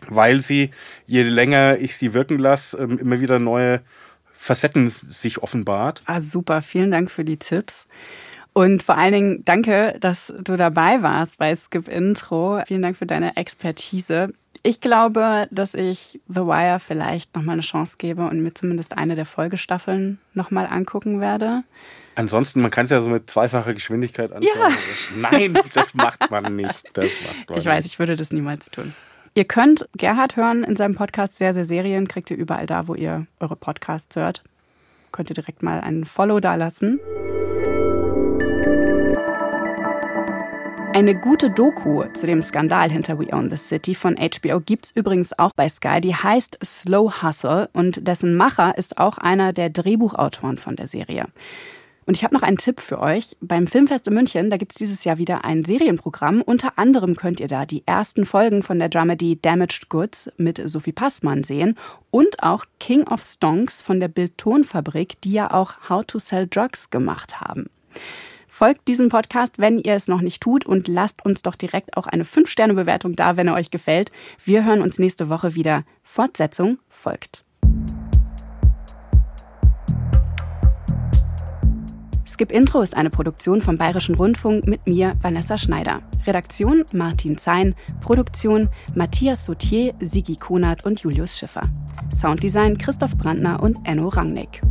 weil 0.07 0.41
sie 0.41 0.71
je 1.05 1.23
länger 1.23 1.77
ich 1.77 1.97
sie 1.97 2.13
wirken 2.13 2.39
lasse, 2.39 2.77
ähm, 2.77 2.97
immer 2.97 3.19
wieder 3.19 3.39
neue 3.39 3.81
Facetten 4.33 4.89
sich 4.89 5.41
offenbart. 5.41 6.01
Ah, 6.05 6.19
super. 6.19 6.61
Vielen 6.61 6.91
Dank 6.91 7.09
für 7.09 7.23
die 7.23 7.37
Tipps. 7.37 7.87
Und 8.57 8.83
vor 8.83 8.97
allen 8.97 9.11
Dingen 9.11 9.41
danke, 9.43 9.97
dass 9.99 10.33
du 10.39 10.55
dabei 10.55 11.03
warst 11.03 11.37
bei 11.37 11.53
Skip 11.53 11.89
Intro. 11.89 12.61
Vielen 12.65 12.83
Dank 12.83 12.95
für 12.95 13.05
deine 13.05 13.35
Expertise. 13.35 14.29
Ich 14.63 14.79
glaube, 14.79 15.49
dass 15.51 15.73
ich 15.73 16.21
The 16.29 16.39
Wire 16.39 16.79
vielleicht 16.79 17.35
nochmal 17.35 17.53
eine 17.53 17.63
Chance 17.63 17.95
gebe 17.97 18.23
und 18.23 18.41
mir 18.41 18.53
zumindest 18.53 18.97
eine 18.97 19.15
der 19.15 19.25
Folgestaffeln 19.25 20.19
nochmal 20.33 20.67
angucken 20.67 21.19
werde. 21.19 21.65
Ansonsten, 22.15 22.61
man 22.61 22.71
kann 22.71 22.85
es 22.85 22.91
ja 22.91 23.01
so 23.01 23.09
mit 23.09 23.29
zweifacher 23.29 23.73
Geschwindigkeit 23.73 24.31
anschauen. 24.31 24.47
Ja. 24.57 24.71
Nein, 25.31 25.59
das 25.73 25.93
macht 25.93 26.31
man 26.31 26.55
nicht. 26.55 26.85
Das 26.93 27.11
macht 27.27 27.49
man 27.49 27.57
ich 27.59 27.65
weiß, 27.65 27.85
ich 27.85 27.99
würde 27.99 28.15
das 28.15 28.31
niemals 28.31 28.71
tun. 28.71 28.95
Ihr 29.33 29.43
könnt 29.43 29.89
Gerhard 29.97 30.37
hören 30.37 30.63
in 30.63 30.77
seinem 30.77 30.95
Podcast 30.95 31.35
Sehr, 31.35 31.53
sehr 31.53 31.65
Serien. 31.65 32.07
Kriegt 32.07 32.31
ihr 32.31 32.37
überall 32.37 32.67
da, 32.67 32.87
wo 32.87 32.95
ihr 32.95 33.27
eure 33.41 33.57
Podcasts 33.57 34.15
hört. 34.15 34.43
Könnt 35.11 35.29
ihr 35.29 35.35
direkt 35.35 35.61
mal 35.61 35.81
einen 35.81 36.05
Follow 36.05 36.39
da 36.39 36.55
lassen. 36.55 37.01
Eine 40.95 41.13
gute 41.13 41.49
Doku 41.49 42.05
zu 42.13 42.25
dem 42.25 42.41
Skandal 42.41 42.89
hinter 42.89 43.19
We 43.19 43.27
Own 43.33 43.49
the 43.49 43.57
City 43.57 43.95
von 43.95 44.15
HBO 44.15 44.61
gibt's 44.61 44.91
übrigens 44.95 45.37
auch 45.37 45.51
bei 45.53 45.67
Sky. 45.67 45.99
Die 45.99 46.15
heißt 46.15 46.57
Slow 46.63 47.21
Hustle 47.21 47.69
und 47.73 48.07
dessen 48.07 48.33
Macher 48.37 48.77
ist 48.77 48.97
auch 48.97 49.17
einer 49.17 49.51
der 49.51 49.69
Drehbuchautoren 49.69 50.57
von 50.57 50.77
der 50.77 50.87
Serie. 50.87 51.25
Und 52.05 52.15
ich 52.15 52.23
habe 52.23 52.33
noch 52.33 52.43
einen 52.43 52.55
Tipp 52.55 52.79
für 52.79 53.01
euch. 53.01 53.35
Beim 53.41 53.67
Filmfest 53.67 54.07
in 54.07 54.13
München, 54.13 54.49
da 54.49 54.55
gibt's 54.55 54.77
dieses 54.77 55.03
Jahr 55.03 55.17
wieder 55.17 55.43
ein 55.43 55.65
Serienprogramm. 55.65 56.41
Unter 56.41 56.79
anderem 56.79 57.17
könnt 57.17 57.41
ihr 57.41 57.49
da 57.49 57.65
die 57.65 57.83
ersten 57.85 58.25
Folgen 58.25 58.63
von 58.63 58.79
der 58.79 58.87
Dramedy 58.87 59.37
Damaged 59.41 59.89
Goods 59.89 60.31
mit 60.37 60.61
Sophie 60.63 60.93
Passmann 60.93 61.43
sehen 61.43 61.77
und 62.09 62.41
auch 62.41 62.63
King 62.79 63.05
of 63.09 63.21
Stonks 63.21 63.81
von 63.81 63.99
der 63.99 64.07
Bildtonfabrik, 64.07 65.19
die 65.23 65.33
ja 65.33 65.51
auch 65.51 65.73
How 65.89 66.05
to 66.05 66.19
Sell 66.19 66.47
Drugs 66.47 66.89
gemacht 66.89 67.41
haben. 67.41 67.65
Folgt 68.57 68.87
diesem 68.87 69.09
Podcast, 69.09 69.59
wenn 69.59 69.79
ihr 69.79 69.95
es 69.95 70.07
noch 70.07 70.21
nicht 70.21 70.41
tut 70.41 70.65
und 70.65 70.87
lasst 70.87 71.25
uns 71.25 71.41
doch 71.41 71.57
direkt 71.57 71.97
auch 71.97 72.07
eine 72.07 72.23
5-Sterne-Bewertung 72.23 73.17
da, 73.17 73.35
wenn 73.35 73.49
er 73.49 73.53
euch 73.55 73.69
gefällt. 73.69 74.13
Wir 74.45 74.63
hören 74.63 74.81
uns 74.81 74.97
nächste 74.97 75.27
Woche 75.27 75.55
wieder. 75.55 75.83
Fortsetzung 76.03 76.79
folgt. 76.87 77.43
Skip 82.25 82.49
Intro 82.49 82.79
ist 82.79 82.95
eine 82.95 83.09
Produktion 83.09 83.59
vom 83.59 83.77
Bayerischen 83.77 84.15
Rundfunk 84.15 84.65
mit 84.65 84.87
mir, 84.87 85.17
Vanessa 85.21 85.57
Schneider. 85.57 86.01
Redaktion 86.25 86.85
Martin 86.93 87.37
Zein, 87.37 87.75
Produktion 87.99 88.69
Matthias 88.95 89.43
Sautier, 89.43 89.95
Sigi 89.99 90.37
Kunert 90.37 90.85
und 90.85 91.01
Julius 91.01 91.37
Schiffer. 91.37 91.63
Sounddesign 92.09 92.77
Christoph 92.77 93.17
Brandner 93.17 93.61
und 93.61 93.79
Enno 93.83 94.07
Rangnick. 94.07 94.61